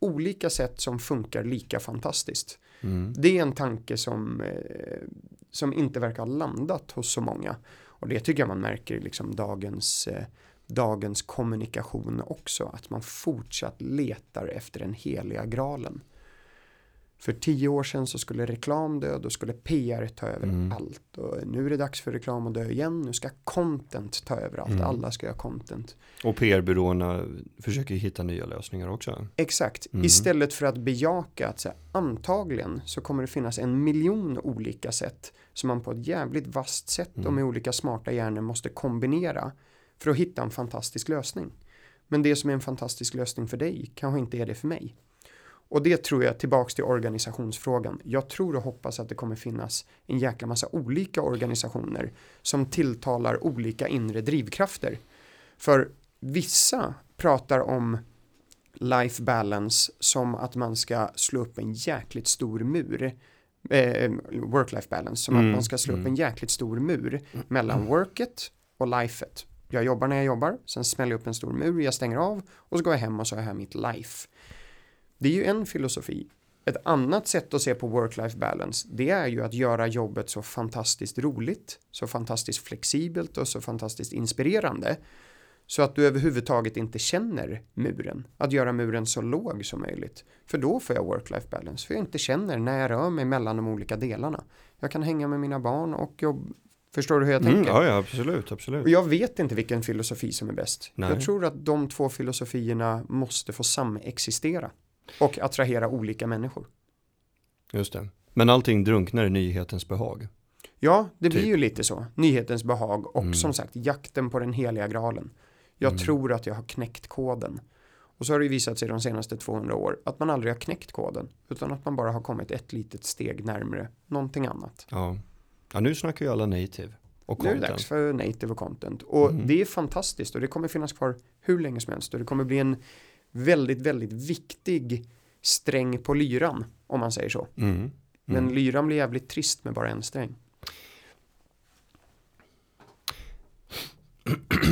olika 0.00 0.50
sätt 0.50 0.80
som 0.80 0.98
funkar 0.98 1.44
lika 1.44 1.80
fantastiskt. 1.80 2.58
Mm. 2.80 3.12
Det 3.16 3.38
är 3.38 3.42
en 3.42 3.52
tanke 3.52 3.96
som, 3.96 4.40
eh, 4.40 5.08
som 5.50 5.72
inte 5.72 6.00
verkar 6.00 6.18
ha 6.18 6.32
landat 6.32 6.90
hos 6.90 7.12
så 7.12 7.20
många. 7.20 7.56
Och 8.00 8.08
det 8.08 8.20
tycker 8.20 8.42
jag 8.42 8.48
man 8.48 8.60
märker 8.60 8.94
i 8.94 9.00
liksom 9.00 9.34
dagens, 9.34 10.06
eh, 10.06 10.24
dagens 10.68 11.22
kommunikation 11.22 12.22
också. 12.26 12.64
Att 12.64 12.90
man 12.90 13.02
fortsatt 13.02 13.82
letar 13.82 14.46
efter 14.46 14.80
den 14.80 14.94
heliga 14.94 15.44
graalen. 15.44 16.00
För 17.20 17.32
tio 17.32 17.68
år 17.68 17.82
sedan 17.82 18.06
så 18.06 18.18
skulle 18.18 18.46
reklam 18.46 19.00
dö, 19.00 19.18
då 19.18 19.30
skulle 19.30 19.52
PR 19.52 20.08
ta 20.08 20.26
över 20.26 20.46
mm. 20.46 20.72
allt. 20.72 21.18
Och 21.18 21.46
nu 21.46 21.66
är 21.66 21.70
det 21.70 21.76
dags 21.76 22.00
för 22.00 22.12
reklam 22.12 22.46
att 22.46 22.54
dö 22.54 22.68
igen, 22.68 23.02
nu 23.02 23.12
ska 23.12 23.28
content 23.44 24.24
ta 24.24 24.36
över 24.36 24.58
allt. 24.58 24.70
Mm. 24.70 24.84
Alla 24.84 25.10
ska 25.10 25.26
göra 25.26 25.36
content. 25.36 25.96
Och 26.24 26.36
PR-byråerna 26.36 27.24
försöker 27.58 27.94
hitta 27.94 28.22
nya 28.22 28.46
lösningar 28.46 28.88
också. 28.88 29.26
Exakt, 29.36 29.86
mm. 29.92 30.04
istället 30.04 30.54
för 30.54 30.66
att 30.66 30.76
bejaka 30.78 31.48
att 31.48 31.60
så 31.60 31.68
här, 31.68 31.78
antagligen 31.92 32.80
så 32.84 33.00
kommer 33.00 33.22
det 33.22 33.26
finnas 33.26 33.58
en 33.58 33.84
miljon 33.84 34.38
olika 34.38 34.92
sätt 34.92 35.32
som 35.52 35.68
man 35.68 35.80
på 35.80 35.92
ett 35.92 36.06
jävligt 36.06 36.46
vasst 36.46 36.88
sätt 36.88 37.10
och 37.12 37.18
mm. 37.18 37.34
med 37.34 37.44
olika 37.44 37.72
smarta 37.72 38.12
hjärnor 38.12 38.42
måste 38.42 38.68
kombinera 38.68 39.52
för 39.98 40.10
att 40.10 40.16
hitta 40.16 40.42
en 40.42 40.50
fantastisk 40.50 41.08
lösning. 41.08 41.52
Men 42.08 42.22
det 42.22 42.36
som 42.36 42.50
är 42.50 42.54
en 42.54 42.60
fantastisk 42.60 43.14
lösning 43.14 43.48
för 43.48 43.56
dig 43.56 43.92
kanske 43.94 44.20
inte 44.20 44.38
är 44.38 44.46
det 44.46 44.54
för 44.54 44.68
mig. 44.68 44.96
Och 45.70 45.82
det 45.82 46.04
tror 46.04 46.24
jag, 46.24 46.38
tillbaks 46.38 46.74
till 46.74 46.84
organisationsfrågan, 46.84 48.00
jag 48.04 48.28
tror 48.28 48.56
och 48.56 48.62
hoppas 48.62 49.00
att 49.00 49.08
det 49.08 49.14
kommer 49.14 49.36
finnas 49.36 49.86
en 50.06 50.18
jäkla 50.18 50.48
massa 50.48 50.68
olika 50.72 51.22
organisationer 51.22 52.12
som 52.42 52.66
tilltalar 52.66 53.44
olika 53.44 53.88
inre 53.88 54.20
drivkrafter. 54.20 54.98
För 55.56 55.90
vissa 56.20 56.94
pratar 57.16 57.60
om 57.60 57.98
life 58.72 59.22
balance 59.22 59.92
som 60.00 60.34
att 60.34 60.56
man 60.56 60.76
ska 60.76 61.10
slå 61.14 61.40
upp 61.40 61.58
en 61.58 61.72
jäkligt 61.72 62.26
stor 62.26 62.60
mur. 62.60 63.16
Eh, 63.70 64.10
work-life 64.30 64.88
balance, 64.88 65.22
som 65.22 65.36
mm. 65.36 65.46
att 65.46 65.52
man 65.52 65.62
ska 65.62 65.78
slå 65.78 65.92
upp 65.92 65.98
mm. 65.98 66.12
en 66.12 66.16
jäkligt 66.16 66.50
stor 66.50 66.78
mur 66.78 67.20
mellan 67.48 67.86
worket 67.86 68.52
och 68.76 69.00
lifet. 69.00 69.46
Jag 69.68 69.84
jobbar 69.84 70.08
när 70.08 70.16
jag 70.16 70.24
jobbar, 70.24 70.58
sen 70.66 70.84
smäller 70.84 71.12
jag 71.12 71.20
upp 71.20 71.26
en 71.26 71.34
stor 71.34 71.52
mur, 71.52 71.80
jag 71.80 71.94
stänger 71.94 72.16
av 72.16 72.42
och 72.50 72.78
så 72.78 72.84
går 72.84 72.92
jag 72.92 73.00
hem 73.00 73.20
och 73.20 73.26
så 73.26 73.36
har 73.36 73.42
jag 73.42 73.56
mitt 73.56 73.74
life. 73.74 74.28
Det 75.18 75.28
är 75.28 75.32
ju 75.32 75.44
en 75.44 75.66
filosofi. 75.66 76.28
Ett 76.64 76.86
annat 76.86 77.28
sätt 77.28 77.54
att 77.54 77.62
se 77.62 77.74
på 77.74 77.88
work-life 77.88 78.38
balance, 78.38 78.88
det 78.90 79.10
är 79.10 79.26
ju 79.26 79.42
att 79.42 79.54
göra 79.54 79.86
jobbet 79.86 80.30
så 80.30 80.42
fantastiskt 80.42 81.18
roligt, 81.18 81.78
så 81.90 82.06
fantastiskt 82.06 82.66
flexibelt 82.66 83.36
och 83.36 83.48
så 83.48 83.60
fantastiskt 83.60 84.12
inspirerande. 84.12 84.96
Så 85.66 85.82
att 85.82 85.94
du 85.94 86.06
överhuvudtaget 86.06 86.76
inte 86.76 86.98
känner 86.98 87.62
muren. 87.74 88.26
Att 88.36 88.52
göra 88.52 88.72
muren 88.72 89.06
så 89.06 89.22
låg 89.22 89.66
som 89.66 89.80
möjligt. 89.80 90.24
För 90.46 90.58
då 90.58 90.80
får 90.80 90.96
jag 90.96 91.04
work-life 91.04 91.50
balance. 91.50 91.86
För 91.86 91.94
jag 91.94 92.02
inte 92.02 92.18
känner 92.18 92.58
när 92.58 92.78
jag 92.78 92.90
rör 92.90 93.10
mig 93.10 93.24
mellan 93.24 93.56
de 93.56 93.68
olika 93.68 93.96
delarna. 93.96 94.44
Jag 94.80 94.90
kan 94.90 95.02
hänga 95.02 95.28
med 95.28 95.40
mina 95.40 95.60
barn 95.60 95.94
och 95.94 96.22
jobb, 96.22 96.52
Förstår 96.98 97.20
du 97.20 97.26
hur 97.26 97.32
jag 97.32 97.42
mm, 97.42 97.54
tänker? 97.54 97.70
Ja, 97.70 97.84
ja, 97.84 97.96
absolut, 97.96 98.52
absolut. 98.52 98.82
Och 98.84 98.88
jag 98.90 99.08
vet 99.08 99.38
inte 99.38 99.54
vilken 99.54 99.82
filosofi 99.82 100.32
som 100.32 100.48
är 100.48 100.52
bäst. 100.52 100.90
Nej. 100.94 101.08
Jag 101.10 101.20
tror 101.20 101.44
att 101.44 101.64
de 101.64 101.88
två 101.88 102.08
filosofierna 102.08 103.04
måste 103.08 103.52
få 103.52 103.62
samexistera. 103.64 104.70
Och 105.20 105.38
attrahera 105.38 105.88
olika 105.88 106.26
människor. 106.26 106.66
Just 107.72 107.92
det. 107.92 108.08
Men 108.34 108.50
allting 108.50 108.84
drunknar 108.84 109.26
i 109.26 109.30
nyhetens 109.30 109.88
behag. 109.88 110.28
Ja, 110.78 111.08
det 111.18 111.28
blir 111.28 111.40
Typ. 111.40 111.48
ju 111.48 111.56
lite 111.56 111.84
så. 111.84 112.06
Nyhetens 112.14 112.64
behag 112.64 113.16
och 113.16 113.22
Mm. 113.22 113.34
som 113.34 113.52
sagt 113.52 113.76
jakten 113.76 114.30
på 114.30 114.38
den 114.38 114.52
heliga 114.52 114.88
graalen. 114.88 115.30
Jag 115.76 115.92
Mm. 115.92 115.98
tror 115.98 116.32
att 116.32 116.46
jag 116.46 116.54
har 116.54 116.62
knäckt 116.62 117.06
koden. 117.08 117.60
Och 118.18 118.26
så 118.26 118.32
har 118.32 118.38
det 118.38 118.44
ju 118.44 118.50
visat 118.50 118.78
sig 118.78 118.88
de 118.88 119.00
senaste 119.00 119.36
200 119.36 119.74
år 119.74 119.98
att 120.04 120.18
man 120.18 120.30
aldrig 120.30 120.52
har 120.52 120.60
knäckt 120.60 120.92
koden. 120.92 121.28
Utan 121.48 121.72
att 121.72 121.84
man 121.84 121.96
bara 121.96 122.12
har 122.12 122.20
kommit 122.20 122.50
ett 122.50 122.72
litet 122.72 123.04
steg 123.04 123.44
närmre 123.44 123.88
någonting 124.06 124.46
annat. 124.46 124.86
Ja. 124.90 125.16
Ja, 125.72 125.80
nu 125.80 125.94
snackar 125.94 126.24
ju 126.26 126.32
alla 126.32 126.46
native 126.46 126.92
och 127.26 127.42
Nu 127.44 127.48
är 127.50 127.54
det 127.54 127.58
content. 127.60 127.72
dags 127.72 127.84
för 127.84 128.12
native 128.12 128.52
och 128.52 128.56
content. 128.58 129.02
Och 129.02 129.30
Mm. 129.30 129.46
det 129.46 129.60
är 129.60 129.64
fantastiskt 129.64 130.34
och 130.34 130.40
det 130.40 130.46
kommer 130.46 130.68
finnas 130.68 130.92
kvar 130.92 131.16
hur 131.40 131.60
länge 131.60 131.80
som 131.80 131.92
helst. 131.92 132.12
Och 132.14 132.20
det 132.20 132.26
kommer 132.26 132.44
bli 132.44 132.58
en 132.58 132.76
väldigt, 133.30 133.80
väldigt 133.80 134.12
viktig 134.12 135.08
sträng 135.42 135.98
på 136.02 136.14
lyran. 136.14 136.64
Om 136.86 137.00
man 137.00 137.12
säger 137.12 137.28
så. 137.28 137.48
Mm. 137.56 137.90
Men 138.24 138.36
Mm. 138.38 138.54
lyran 138.54 138.86
blir 138.86 138.96
jävligt 138.96 139.28
trist 139.28 139.64
med 139.64 139.74
bara 139.74 139.90
en 139.90 140.02
sträng. 140.02 140.34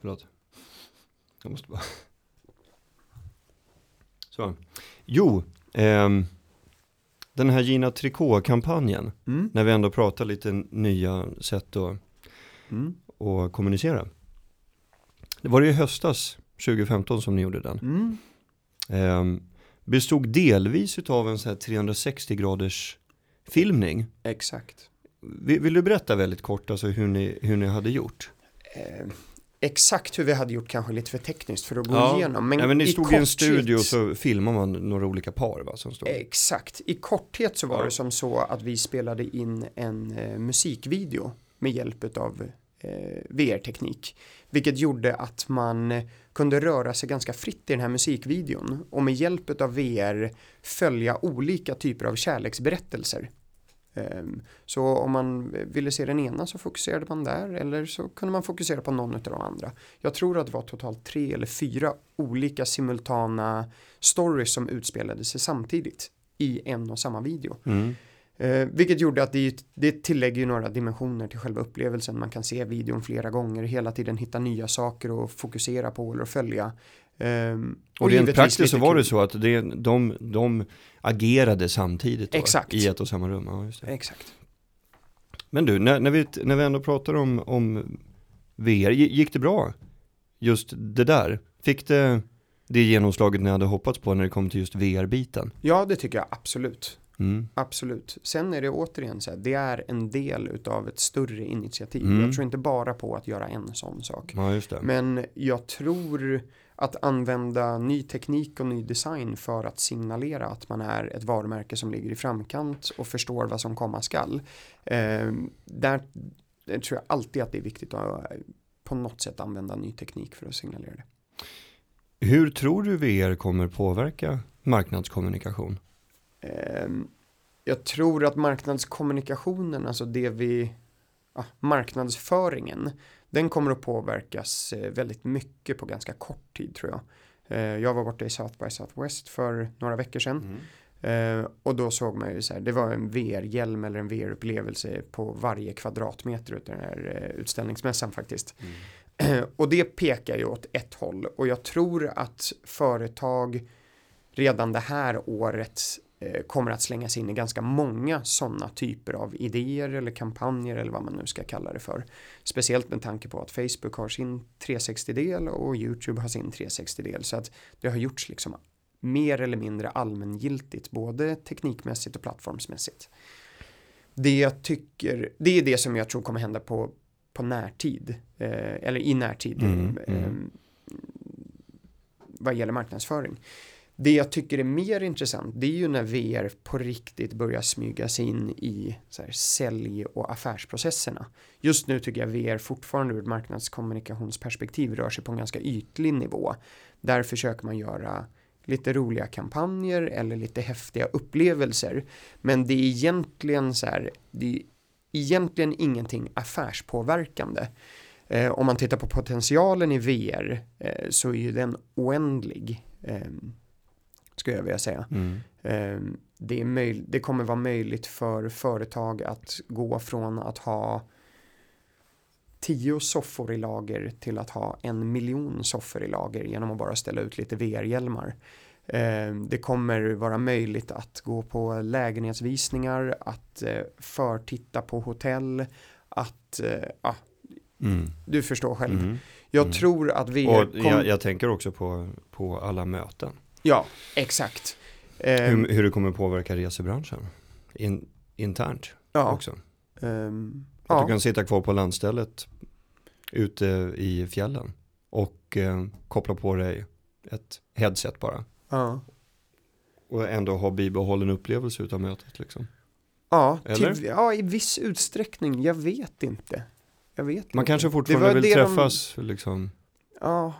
Förlåt. 0.00 0.26
Jag 1.42 1.50
måste 1.50 1.68
bara. 1.68 1.80
Så. 4.30 4.54
Jo, 5.04 5.42
ehm, 5.74 6.24
den 7.34 7.50
här 7.50 7.60
Gina 7.60 7.90
Tricot-kampanjen, 7.90 9.12
Mm. 9.26 9.50
när 9.54 9.64
vi 9.64 9.72
ändå 9.72 9.90
pratar 9.90 10.24
lite 10.24 10.52
nya 10.70 11.26
sätt 11.40 11.76
att, 11.76 11.96
Mm. 12.70 12.94
att 13.18 13.52
kommunicera. 13.52 14.08
Det 15.42 15.48
var 15.48 15.60
det 15.60 15.68
i 15.68 15.72
höstas, 15.72 16.38
2015, 16.66 17.22
som 17.22 17.36
ni 17.36 17.42
gjorde 17.42 17.60
den. 17.60 17.78
Mm. 17.78 18.16
Ehm, 18.88 19.42
bestod 19.84 20.28
delvis 20.28 20.98
av 20.98 21.28
en 21.28 21.38
sån 21.38 21.50
här 21.50 21.56
360 21.56 22.34
graders 22.36 22.98
filmning. 23.48 24.06
Exakt. 24.22 24.88
Vill, 25.42 25.60
vill 25.60 25.74
du 25.74 25.82
berätta 25.82 26.16
väldigt 26.16 26.42
kort 26.42 26.70
alltså 26.70 26.86
hur 26.86 27.06
ni, 27.06 27.38
hur 27.42 27.56
ni 27.56 27.66
hade 27.66 27.90
gjort? 27.90 28.30
Eh, 28.76 29.06
exakt 29.62 30.18
hur 30.18 30.24
vi 30.24 30.32
hade 30.32 30.52
gjort 30.52 30.68
kanske 30.68 30.92
lite 30.92 31.10
för 31.10 31.18
tekniskt 31.18 31.64
för 31.64 31.76
att 31.76 31.86
gå 31.86 31.94
Ja. 31.94 32.16
igenom. 32.16 32.48
Men 32.48 32.58
Nej, 32.58 32.68
men 32.68 32.78
ni 32.78 32.84
i 32.84 32.92
stod 32.92 33.12
i 33.12 33.16
en 33.16 33.26
studio 33.26 33.74
och 33.74 33.80
så 33.84 34.14
filmar 34.14 34.52
man 34.52 34.72
några 34.72 35.06
olika 35.06 35.32
par 35.32 35.60
va, 35.60 35.76
som 35.76 35.92
stod. 35.92 36.08
Exakt. 36.08 36.80
I 36.86 36.94
korthet 36.94 37.58
så 37.58 37.66
var 37.66 37.78
Ja. 37.78 37.84
det 37.84 37.90
som 37.90 38.10
så 38.10 38.38
att 38.38 38.62
vi 38.62 38.76
spelade 38.76 39.36
in 39.36 39.66
en 39.74 40.18
eh, 40.18 40.38
musikvideo 40.38 41.30
med 41.58 41.72
hjälp 41.72 42.16
av 42.16 42.42
eh, 42.80 42.90
VR-teknik. 43.30 44.16
Vilket 44.50 44.78
gjorde 44.78 45.14
att 45.14 45.48
man 45.48 45.92
kunde 46.32 46.60
röra 46.60 46.94
sig 46.94 47.08
ganska 47.08 47.32
fritt 47.32 47.70
i 47.70 47.72
den 47.72 47.80
här 47.80 47.88
musikvideon 47.88 48.84
och 48.90 49.02
med 49.02 49.14
hjälp 49.14 49.60
av 49.60 49.74
VR 49.74 50.30
följa 50.62 51.24
olika 51.24 51.74
typer 51.74 52.06
av 52.06 52.14
kärleksberättelser. 52.16 53.30
Ehm, 53.94 54.42
Så 54.66 54.82
om 54.82 55.10
man 55.10 55.56
ville 55.66 55.90
se 55.90 56.04
den 56.04 56.20
ena 56.20 56.46
så 56.46 56.58
fokuserade 56.58 57.06
man 57.08 57.24
där 57.24 57.52
eller 57.52 57.86
så 57.86 58.08
kunde 58.08 58.32
man 58.32 58.42
fokusera 58.42 58.80
på 58.80 58.90
någon 58.90 59.14
av 59.14 59.22
de 59.22 59.40
andra. 59.40 59.72
Jag 60.00 60.14
tror 60.14 60.38
att 60.38 60.46
det 60.46 60.52
var 60.52 60.62
totalt 60.62 61.04
tre 61.04 61.32
eller 61.32 61.46
fyra 61.46 61.94
olika 62.16 62.64
simultana 62.64 63.64
stories 64.00 64.52
som 64.52 64.68
utspelade 64.68 65.24
sig 65.24 65.40
samtidigt 65.40 66.10
i 66.38 66.60
en 66.64 66.90
och 66.90 66.98
samma 66.98 67.20
video. 67.20 67.56
Mm. 67.66 67.94
Eh, 68.36 68.68
vilket 68.72 69.00
gjorde 69.00 69.22
att 69.22 69.32
det, 69.32 69.64
det 69.74 70.02
tillägger 70.02 70.40
ju 70.40 70.46
några 70.46 70.68
dimensioner 70.68 71.28
till 71.28 71.38
själva 71.38 71.60
upplevelsen. 71.60 72.18
Man 72.18 72.30
kan 72.30 72.44
se 72.44 72.64
videon 72.64 73.02
flera 73.02 73.30
gånger, 73.30 73.62
hela 73.62 73.92
tiden 73.92 74.16
hitta 74.16 74.38
nya 74.38 74.68
saker 74.68 75.24
att 75.24 75.30
fokusera 75.30 75.90
på 75.90 76.12
eller 76.12 76.24
följa. 76.24 76.72
Ehm, 77.18 77.78
Och 78.00 78.08
rent 78.10 78.20
givetvis 78.20 78.34
praktiskt 78.36 78.70
så 78.70 78.78
var 78.78 78.94
det 78.94 79.04
så 79.04 79.20
att 79.20 79.40
det, 79.40 79.60
de, 79.60 80.16
de 80.20 80.64
agerade 81.00 81.68
samtidigt 81.68 82.32
då, 82.32 82.38
i 82.70 82.86
ett 82.86 83.00
och 83.00 83.08
samma 83.08 83.28
rum. 83.28 83.72
Ja. 83.82 83.88
Exakt. 83.88 84.32
Men 85.50 85.64
du, 85.66 85.78
när, 85.78 86.00
när, 86.00 86.10
vi, 86.10 86.26
när 86.44 86.56
vi 86.56 86.64
ändå 86.64 86.80
pratar 86.80 87.14
om, 87.14 87.38
om 87.46 87.96
VR, 88.56 88.90
gi- 88.90 89.08
gick 89.12 89.32
det 89.32 89.38
bra? 89.38 89.74
Just 90.38 90.72
det 90.76 91.04
där? 91.04 91.40
Fick 91.62 91.86
det 91.86 92.20
det 92.68 92.82
genomslaget 92.82 93.40
ni 93.40 93.50
hade 93.50 93.64
hoppats 93.64 93.98
på 93.98 94.14
när 94.14 94.24
det 94.24 94.30
kom 94.30 94.50
till 94.50 94.60
just 94.60 94.74
VR-biten? 94.74 95.50
Ja, 95.60 95.84
det 95.84 95.96
tycker 95.96 96.18
jag 96.18 96.26
absolut. 96.30 96.98
Mm. 97.18 97.48
Absolut. 97.54 98.18
Sen 98.22 98.54
är 98.54 98.62
det 98.62 98.70
återigen 98.70 99.20
så 99.20 99.30
här, 99.30 99.38
det 99.38 99.54
är 99.54 99.84
en 99.88 100.10
del 100.10 100.48
utav 100.48 100.88
ett 100.88 100.98
större 101.00 101.44
initiativ. 101.44 102.02
Mm. 102.02 102.20
Jag 102.20 102.32
tror 102.34 102.44
inte 102.44 102.58
bara 102.58 102.94
på 102.94 103.16
att 103.16 103.28
göra 103.28 103.48
en 103.48 103.74
sån 103.74 104.02
sak. 104.02 104.32
Ja. 104.36 104.60
Men 104.82 105.24
jag 105.34 105.66
tror 105.66 106.40
att 106.82 107.04
använda 107.04 107.78
ny 107.78 108.02
teknik 108.02 108.60
och 108.60 108.66
ny 108.66 108.82
design 108.82 109.36
för 109.36 109.64
att 109.64 109.80
signalera 109.80 110.46
att 110.46 110.68
man 110.68 110.80
är 110.80 111.16
ett 111.16 111.24
varumärke 111.24 111.76
som 111.76 111.90
ligger 111.90 112.10
i 112.10 112.14
framkant 112.14 112.90
och 112.98 113.06
förstår 113.06 113.46
vad 113.46 113.60
som 113.60 113.76
komma 113.76 114.02
skall. 114.02 114.42
Eh, 114.84 115.32
där 115.64 115.98
tror 116.66 116.82
jag 116.90 117.02
alltid 117.06 117.42
att 117.42 117.52
det 117.52 117.58
är 117.58 117.62
viktigt 117.62 117.94
att 117.94 118.32
eh, 118.32 118.36
på 118.84 118.94
något 118.94 119.20
sätt 119.20 119.40
använda 119.40 119.76
ny 119.76 119.92
teknik 119.92 120.34
för 120.34 120.46
att 120.46 120.54
signalera 120.54 120.94
det. 120.96 121.04
Hur 122.26 122.50
tror 122.50 122.82
du 122.82 122.96
VR 122.96 123.34
kommer 123.34 123.68
påverka 123.68 124.38
marknadskommunikation? 124.62 125.78
Eh, 126.40 126.88
jag 127.64 127.84
tror 127.84 128.24
att 128.24 128.36
marknadskommunikationen, 128.36 129.86
alltså 129.86 130.04
det 130.04 130.28
vi, 130.28 130.74
ja, 131.34 131.44
marknadsföringen, 131.60 132.90
den 133.32 133.48
kommer 133.48 133.70
att 133.70 133.80
påverkas 133.80 134.72
eh, 134.72 134.90
väldigt 134.90 135.24
mycket 135.24 135.78
på 135.78 135.86
ganska 135.86 136.12
kort 136.12 136.56
tid 136.56 136.74
tror 136.74 136.90
jag. 136.90 137.00
Eh, 137.58 137.78
jag 137.78 137.94
var 137.94 138.04
borta 138.04 138.24
i 138.24 138.30
South 138.30 138.64
by 138.64 138.70
Southwest 138.70 139.28
för 139.28 139.70
några 139.78 139.96
veckor 139.96 140.20
sedan. 140.20 140.60
Eh, 141.00 141.46
och 141.62 141.76
då 141.76 141.90
såg 141.90 142.16
man 142.16 142.34
ju 142.34 142.42
så 142.42 142.54
här, 142.54 142.60
det 142.60 142.72
var 142.72 142.92
en 142.92 143.10
VR-hjälm 143.10 143.84
eller 143.84 144.00
en 144.00 144.08
VR-upplevelse 144.08 145.02
på 145.10 145.32
varje 145.32 145.72
kvadratmeter 145.72 146.54
utav 146.54 146.74
den 146.76 146.84
här 146.84 147.32
utställningsmässan 147.38 148.12
faktiskt. 148.12 148.54
och 149.56 149.68
det 149.68 149.84
pekar 149.84 150.36
ju 150.36 150.44
åt 150.44 150.66
ett 150.72 150.94
håll 150.94 151.26
och 151.26 151.46
jag 151.46 151.62
tror 151.62 152.12
att 152.16 152.52
företag 152.64 153.68
redan 154.32 154.72
det 154.72 154.78
här 154.78 155.28
året 155.28 155.80
kommer 156.46 156.70
att 156.70 156.82
slängas 156.82 157.16
in 157.16 157.30
i 157.30 157.32
ganska 157.32 157.62
många 157.62 158.24
sådana 158.24 158.68
typer 158.68 159.12
av 159.12 159.36
idéer 159.36 159.88
eller 159.88 160.10
kampanjer 160.10 160.76
eller 160.76 160.92
vad 160.92 161.02
man 161.02 161.14
nu 161.14 161.26
ska 161.26 161.44
kalla 161.44 161.72
det 161.72 161.78
för. 161.78 162.04
Speciellt 162.44 162.90
med 162.90 163.02
tanke 163.02 163.28
på 163.28 163.40
att 163.40 163.50
Facebook 163.50 163.94
har 163.94 164.08
sin 164.08 164.44
360-del 164.66 165.48
och 165.48 165.76
YouTube 165.76 166.20
har 166.20 166.28
sin 166.28 166.50
360-del 166.50 167.24
så 167.24 167.36
att 167.36 167.50
det 167.80 167.88
har 167.88 167.96
gjorts 167.96 168.28
liksom 168.28 168.56
mer 169.00 169.40
eller 169.40 169.56
mindre 169.56 169.88
allmängiltigt 169.88 170.90
både 170.90 171.36
teknikmässigt 171.36 172.16
och 172.16 172.22
plattformsmässigt. 172.22 173.08
Det 174.14 174.38
jag 174.38 174.62
tycker, 174.62 175.32
det 175.38 175.58
är 175.58 175.62
det 175.62 175.78
som 175.78 175.96
jag 175.96 176.08
tror 176.08 176.22
kommer 176.22 176.40
hända 176.40 176.60
på, 176.60 176.90
på 177.32 177.42
närtid, 177.42 178.14
eh, 178.38 178.48
eller 178.88 179.00
i 179.00 179.14
närtid 179.14 179.62
Mm, 179.62 179.98
eh, 180.06 180.24
mm. 180.24 180.50
vad 182.26 182.54
gäller 182.54 182.72
marknadsföring. 182.72 183.40
Det 183.96 184.12
jag 184.12 184.32
tycker 184.32 184.58
är 184.58 184.64
mer 184.64 185.00
intressant 185.00 185.54
det 185.58 185.66
är 185.66 185.70
ju 185.70 185.88
när 185.88 186.02
VR 186.02 186.50
på 186.62 186.78
riktigt 186.78 187.32
börjar 187.32 187.60
smyga 187.60 188.08
sig 188.08 188.24
in 188.24 188.50
i 188.50 188.98
så 189.08 189.22
här, 189.22 189.30
sälj 189.30 190.04
och 190.04 190.32
affärsprocesserna. 190.32 191.26
Just 191.60 191.86
nu 191.86 192.00
tycker 192.00 192.20
jag 192.20 192.28
VR 192.28 192.58
fortfarande 192.58 193.14
ur 193.14 193.20
ett 193.20 193.26
marknadskommunikationsperspektiv 193.26 194.94
rör 194.94 195.10
sig 195.10 195.24
på 195.24 195.32
en 195.32 195.38
ganska 195.38 195.60
ytlig 195.60 196.14
nivå. 196.14 196.54
Där 197.00 197.22
försöker 197.22 197.66
man 197.66 197.78
göra 197.78 198.26
lite 198.64 198.92
roliga 198.92 199.26
kampanjer 199.26 200.02
eller 200.02 200.36
lite 200.36 200.60
häftiga 200.60 201.04
upplevelser. 201.04 202.04
Men 202.40 202.66
det 202.66 202.74
är 202.74 202.82
egentligen 202.82 203.74
så 203.74 203.86
här, 203.86 204.10
det 204.30 204.54
är 204.54 204.62
egentligen 205.12 205.74
ingenting 205.78 206.28
affärspåverkande. 206.34 207.66
Eh, 208.28 208.52
om 208.52 208.66
man 208.66 208.76
tittar 208.76 208.96
på 208.96 209.06
potentialen 209.06 209.92
i 209.92 209.98
VR 209.98 210.64
eh, 210.78 211.06
så 211.10 211.28
är 211.28 211.34
ju 211.34 211.52
den 211.52 211.76
oändlig. 211.94 212.86
Eh, 213.02 213.20
skulle 214.42 214.56
jag 214.56 214.62
vilja 214.64 214.78
säga. 214.78 215.04
Mm. 215.10 215.40
Eh, 215.62 216.00
det, 216.38 216.60
är 216.60 216.64
möj- 216.64 217.04
det 217.08 217.20
kommer 217.20 217.44
vara 217.44 217.56
möjligt 217.56 218.06
för 218.06 218.48
företag 218.48 219.22
att 219.22 219.60
gå 219.68 219.98
från 219.98 220.38
att 220.38 220.58
ha 220.58 221.02
tio 222.60 223.00
soffor 223.00 223.52
i 223.52 223.56
lager 223.56 224.12
till 224.20 224.38
att 224.38 224.50
ha 224.50 224.76
en 224.82 225.12
miljon 225.12 225.64
soffor 225.64 226.04
i 226.04 226.08
lager 226.08 226.44
genom 226.44 226.70
att 226.70 226.78
bara 226.78 226.96
ställa 226.96 227.20
ut 227.20 227.38
lite 227.38 227.56
VR-hjälmar. 227.56 228.34
Eh, 228.86 229.34
Det 229.48 229.58
kommer 229.62 230.12
vara 230.12 230.38
möjligt 230.38 230.90
att 230.90 231.20
gå 231.20 231.42
på 231.42 231.80
lägenhetsvisningar, 231.82 233.16
att 233.20 233.62
eh, 233.62 233.80
förtitta 233.98 234.82
på 234.82 235.00
hotell, 235.00 235.66
att, 236.08 236.60
eh, 236.60 236.88
ja, 237.02 237.14
Mm. 237.80 238.10
du 238.26 238.42
förstår 238.42 238.74
själv. 238.74 238.98
Mm. 239.00 239.18
Jag 239.50 239.62
Mm. 239.66 239.72
tror 239.72 240.10
att 240.10 240.28
VR 240.28 240.48
Och 240.64 240.78
jag, 240.78 241.06
jag 241.06 241.20
tänker 241.20 241.48
också 241.48 241.72
på, 241.72 242.08
på 242.30 242.58
alla 242.60 242.84
möten. 242.84 243.32
Ja, 243.62 243.86
exakt. 244.16 244.76
Eh, 245.18 245.42
Hur, 245.42 245.68
hur 245.68 245.82
det 245.82 245.90
kommer 245.90 246.10
påverka 246.10 246.56
resebranschen. 246.56 247.26
In, 247.74 248.08
internt 248.36 248.90
ja, 249.12 249.32
också. 249.32 249.58
ehm, 250.00 250.66
Att 250.82 250.88
ja. 250.88 251.02
du 251.02 251.08
kan 251.08 251.20
sitta 251.20 251.44
kvar 251.44 251.60
på 251.60 251.72
landstället 251.72 252.48
ute 253.32 253.66
i 253.96 254.26
fjällen 254.26 254.72
och 255.10 255.56
eh, 255.56 255.84
koppla 256.08 256.34
på 256.34 256.54
dig 256.54 256.84
ett 257.30 257.60
headset 257.74 258.20
bara. 258.20 258.44
ja. 258.68 259.00
Och 260.08 260.28
ändå 260.28 260.56
ha 260.56 260.70
bibehållen 260.70 261.30
upplevelse 261.30 261.82
utav 261.82 262.00
mötet 262.00 262.38
liksom. 262.38 262.66
Ja, 263.30 263.58
till, 263.76 264.04
ja, 264.04 264.34
i 264.34 264.42
viss 264.42 264.78
utsträckning. 264.78 265.62
Jag 265.62 265.74
vet 265.74 266.22
inte. 266.22 266.62
Jag 267.14 267.24
vet 267.24 267.54
Man 267.54 267.62
inte. 267.62 267.70
kanske 267.72 267.90
fortfarande 267.90 268.34
vill 268.34 268.42
de- 268.42 268.54
träffas 268.54 269.14
liksom 269.16 269.70
Ja, 270.20 270.54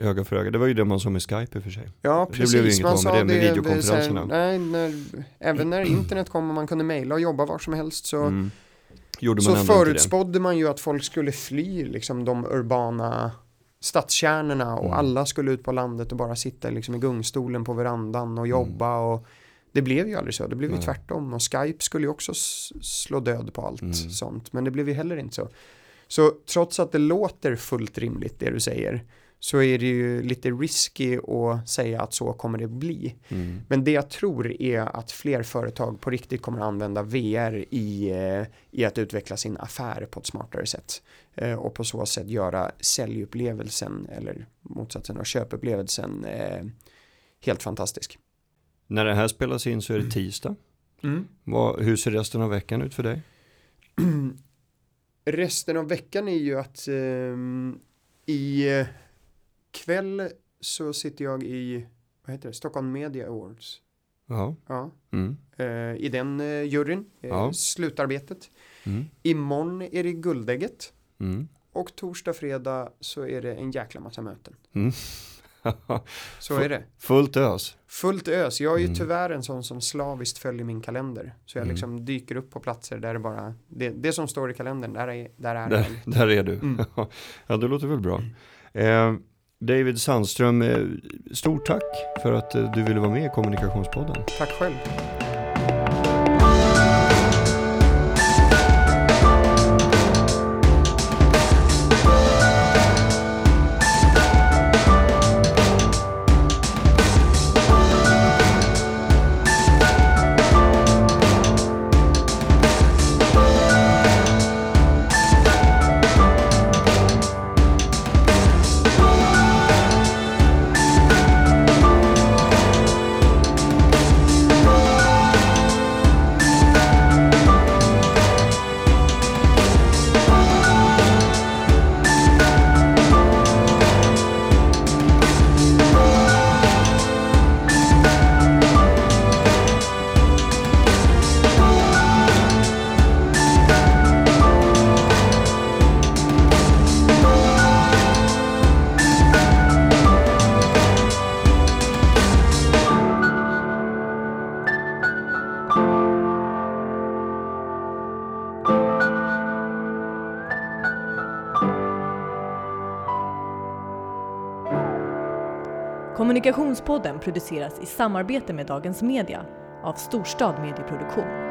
öga 0.00 0.24
för 0.24 0.36
öga. 0.36 0.50
Det 0.50 0.58
var 0.58 0.66
ju 0.66 0.74
det 0.74 0.84
man 0.84 1.00
sa 1.00 1.10
med 1.10 1.22
Skype 1.22 1.56
i 1.56 1.60
och 1.60 1.62
för 1.64 1.70
sig. 1.70 1.88
ja 2.02 2.26
Det 2.30 2.36
blev 2.36 2.40
precis. 2.46 2.54
ju 2.54 2.60
inget 2.64 2.82
Man 2.82 2.92
av 2.92 2.94
med 2.94 3.02
sa 3.02 3.12
det 3.18 3.24
med 3.24 3.40
videokonferenserna. 3.40 4.20
här, 4.20 4.26
nej, 4.26 4.58
när, 4.58 5.04
även 5.38 5.70
när 5.70 5.80
internet 5.82 6.30
kom 6.30 6.48
och 6.48 6.54
man 6.54 6.66
kunde 6.66 6.84
mejla 6.84 7.14
och 7.14 7.20
jobba 7.20 7.46
var 7.46 7.58
som 7.58 7.72
helst 7.74 8.06
så, 8.06 8.22
Mm. 8.22 8.50
Så 9.20 9.34
det. 9.34 9.56
förutspådde 9.64 10.40
man 10.40 10.58
ju 10.58 10.68
att 10.68 10.80
folk 10.80 11.04
skulle 11.04 11.32
fly 11.32 11.84
liksom 11.84 12.24
de 12.24 12.44
urbana 12.46 13.30
stadskärnorna 13.80 14.74
och 14.76 14.84
Mm. 14.86 14.98
alla 14.98 15.26
skulle 15.26 15.52
ut 15.52 15.62
på 15.64 15.72
landet 15.72 16.12
och 16.12 16.18
bara 16.18 16.36
sitta 16.36 16.70
liksom 16.70 16.94
i 16.94 16.98
gungstolen 16.98 17.64
på 17.64 17.72
verandan 17.72 18.38
och 18.38 18.48
jobba 18.48 18.98
och 18.98 19.26
det 19.72 19.82
blev 19.82 20.08
ju 20.08 20.14
aldrig 20.16 20.34
så, 20.34 20.46
det 20.46 20.56
blev 20.56 20.70
ju 20.70 20.76
Nej. 20.76 20.84
tvärtom 20.84 21.32
och 21.34 21.42
Skype 21.52 21.84
skulle 21.84 22.06
ju 22.06 22.10
också 22.10 22.32
slå 22.80 23.20
död 23.20 23.50
på 23.54 23.62
allt 23.66 23.82
Mm. 23.82 23.94
sånt 23.94 24.52
men 24.52 24.64
det 24.64 24.70
blev 24.70 24.88
ju 24.88 24.94
heller 24.94 25.16
inte 25.16 25.34
så. 25.34 25.48
Så 26.08 26.32
trots 26.52 26.80
att 26.80 26.92
det 26.92 26.98
låter 26.98 27.56
fullt 27.56 27.98
rimligt 27.98 28.38
det 28.38 28.50
du 28.50 28.60
säger 28.60 29.04
så 29.44 29.62
är 29.62 29.78
det 29.78 29.86
ju 29.86 30.22
lite 30.22 30.50
risky 30.50 31.18
att 31.18 31.68
säga 31.68 32.02
att 32.02 32.14
så 32.14 32.32
kommer 32.32 32.58
det 32.58 32.68
bli. 32.68 33.14
Mm. 33.28 33.60
Men 33.68 33.84
det 33.84 33.90
jag 33.90 34.10
tror 34.10 34.62
är 34.62 34.80
att 34.80 35.12
fler 35.12 35.42
företag 35.42 36.00
på 36.00 36.10
riktigt 36.10 36.42
kommer 36.42 36.58
att 36.58 36.64
använda 36.64 37.02
VR 37.02 37.64
i, 37.70 38.10
eh, 38.10 38.46
i 38.70 38.84
att 38.84 38.98
utveckla 38.98 39.36
sin 39.36 39.56
affär 39.56 40.06
på 40.10 40.20
ett 40.20 40.26
smartare 40.26 40.66
sätt. 40.66 41.02
Eh, 41.34 41.54
och 41.54 41.74
på 41.74 41.84
så 41.84 42.06
sätt 42.06 42.28
göra 42.28 42.70
säljupplevelsen 42.80 44.06
eller 44.12 44.46
motsatsen 44.62 45.16
och 45.16 45.26
köpupplevelsen 45.26 46.24
eh, 46.24 46.64
helt 47.44 47.62
fantastisk. 47.62 48.18
När 48.86 49.04
det 49.04 49.14
här 49.14 49.28
spelas 49.28 49.66
in 49.66 49.82
så 49.82 49.94
är 49.94 49.98
det 49.98 50.10
tisdag. 50.10 50.56
Mm. 51.02 51.28
Vad, 51.44 51.82
hur 51.82 51.96
ser 51.96 52.10
resten 52.10 52.42
av 52.42 52.50
veckan 52.50 52.82
ut 52.82 52.94
för 52.94 53.02
dig? 53.02 53.22
Resten 55.24 55.76
av 55.76 55.88
veckan 55.88 56.28
är 56.28 56.38
ju 56.38 56.58
att 56.58 56.88
ehm, 56.88 57.78
i 58.26 58.78
eh, 58.78 58.86
kväll 59.74 60.28
så 60.60 60.92
sitter 60.92 61.24
jag 61.24 61.42
i 61.42 61.86
vad 62.26 62.36
heter 62.36 62.48
det? 62.48 62.54
Stockholm 62.54 62.92
Media 62.92 63.26
Awards. 63.28 63.80
Ja. 64.26 64.56
Ja, 64.66 64.90
Mm. 65.12 65.36
eh, 65.56 65.96
I 66.04 66.08
den 66.12 66.40
eh, 66.40 66.62
juryn, 66.62 67.04
eh, 67.20 67.50
slutarbetet. 67.50 68.50
Mm. 68.86 69.04
Imorgon 69.22 69.82
är 69.82 70.02
det 70.02 70.12
Guldägget. 70.12 70.92
Mm. 71.20 71.48
Och 71.72 71.96
torsdag, 71.96 72.32
fredag 72.32 72.88
så 73.00 73.26
är 73.26 73.42
det 73.42 73.54
en 73.54 73.70
jäkla 73.70 74.00
massa 74.00 74.22
möten. 74.22 74.56
Mm. 74.72 74.92
Så 76.38 76.58
är 76.58 76.68
det. 76.68 76.82
Fullt 76.98 77.36
ös. 77.36 77.76
Fullt 77.86 78.28
ös. 78.28 78.60
Jag 78.60 78.74
är 78.74 78.78
ju 78.78 78.84
Mm. 78.84 78.96
tyvärr 78.96 79.30
en 79.30 79.42
sån 79.42 79.64
som 79.64 79.80
slaviskt 79.80 80.38
följer 80.38 80.64
min 80.64 80.80
kalender. 80.80 81.34
Så 81.46 81.58
jag 81.58 81.62
Mm. 81.62 81.74
liksom 81.74 82.04
dyker 82.04 82.36
upp 82.36 82.50
på 82.50 82.60
platser 82.60 82.98
där 82.98 83.12
det 83.14 83.20
bara, 83.20 83.54
det, 83.68 83.88
det 83.90 84.12
som 84.12 84.28
står 84.28 84.50
i 84.50 84.54
kalendern, 84.54 84.92
där 84.92 85.08
är, 85.08 85.28
där 85.36 85.54
är 85.54 85.68
Där, 85.70 85.86
jag. 86.04 86.14
där 86.14 86.30
är 86.30 86.42
du. 86.42 86.52
Mm. 86.54 86.84
ja, 87.46 87.56
det 87.56 87.68
låter 87.68 87.86
väl 87.86 88.00
bra. 88.00 88.22
Eh, 88.72 89.14
David 89.66 90.00
Sandström, 90.00 90.62
eh, 90.62 90.78
stort 91.32 91.66
tack 91.66 91.82
för 92.22 92.32
att 92.32 92.54
eh, 92.54 92.72
du 92.74 92.82
ville 92.82 93.00
vara 93.00 93.10
med 93.10 93.26
i 93.26 93.28
Kommunikationspodden. 93.34 94.16
Tack 94.38 94.48
själv. 94.48 94.74
Kommunikationspodden 166.84 167.18
produceras 167.20 167.80
i 167.82 167.86
samarbete 167.86 168.52
med 168.52 168.66
Dagens 168.66 169.02
Media 169.02 169.46
av 169.82 169.94
Storstad 169.94 170.60
Medieproduktion. 170.60 171.43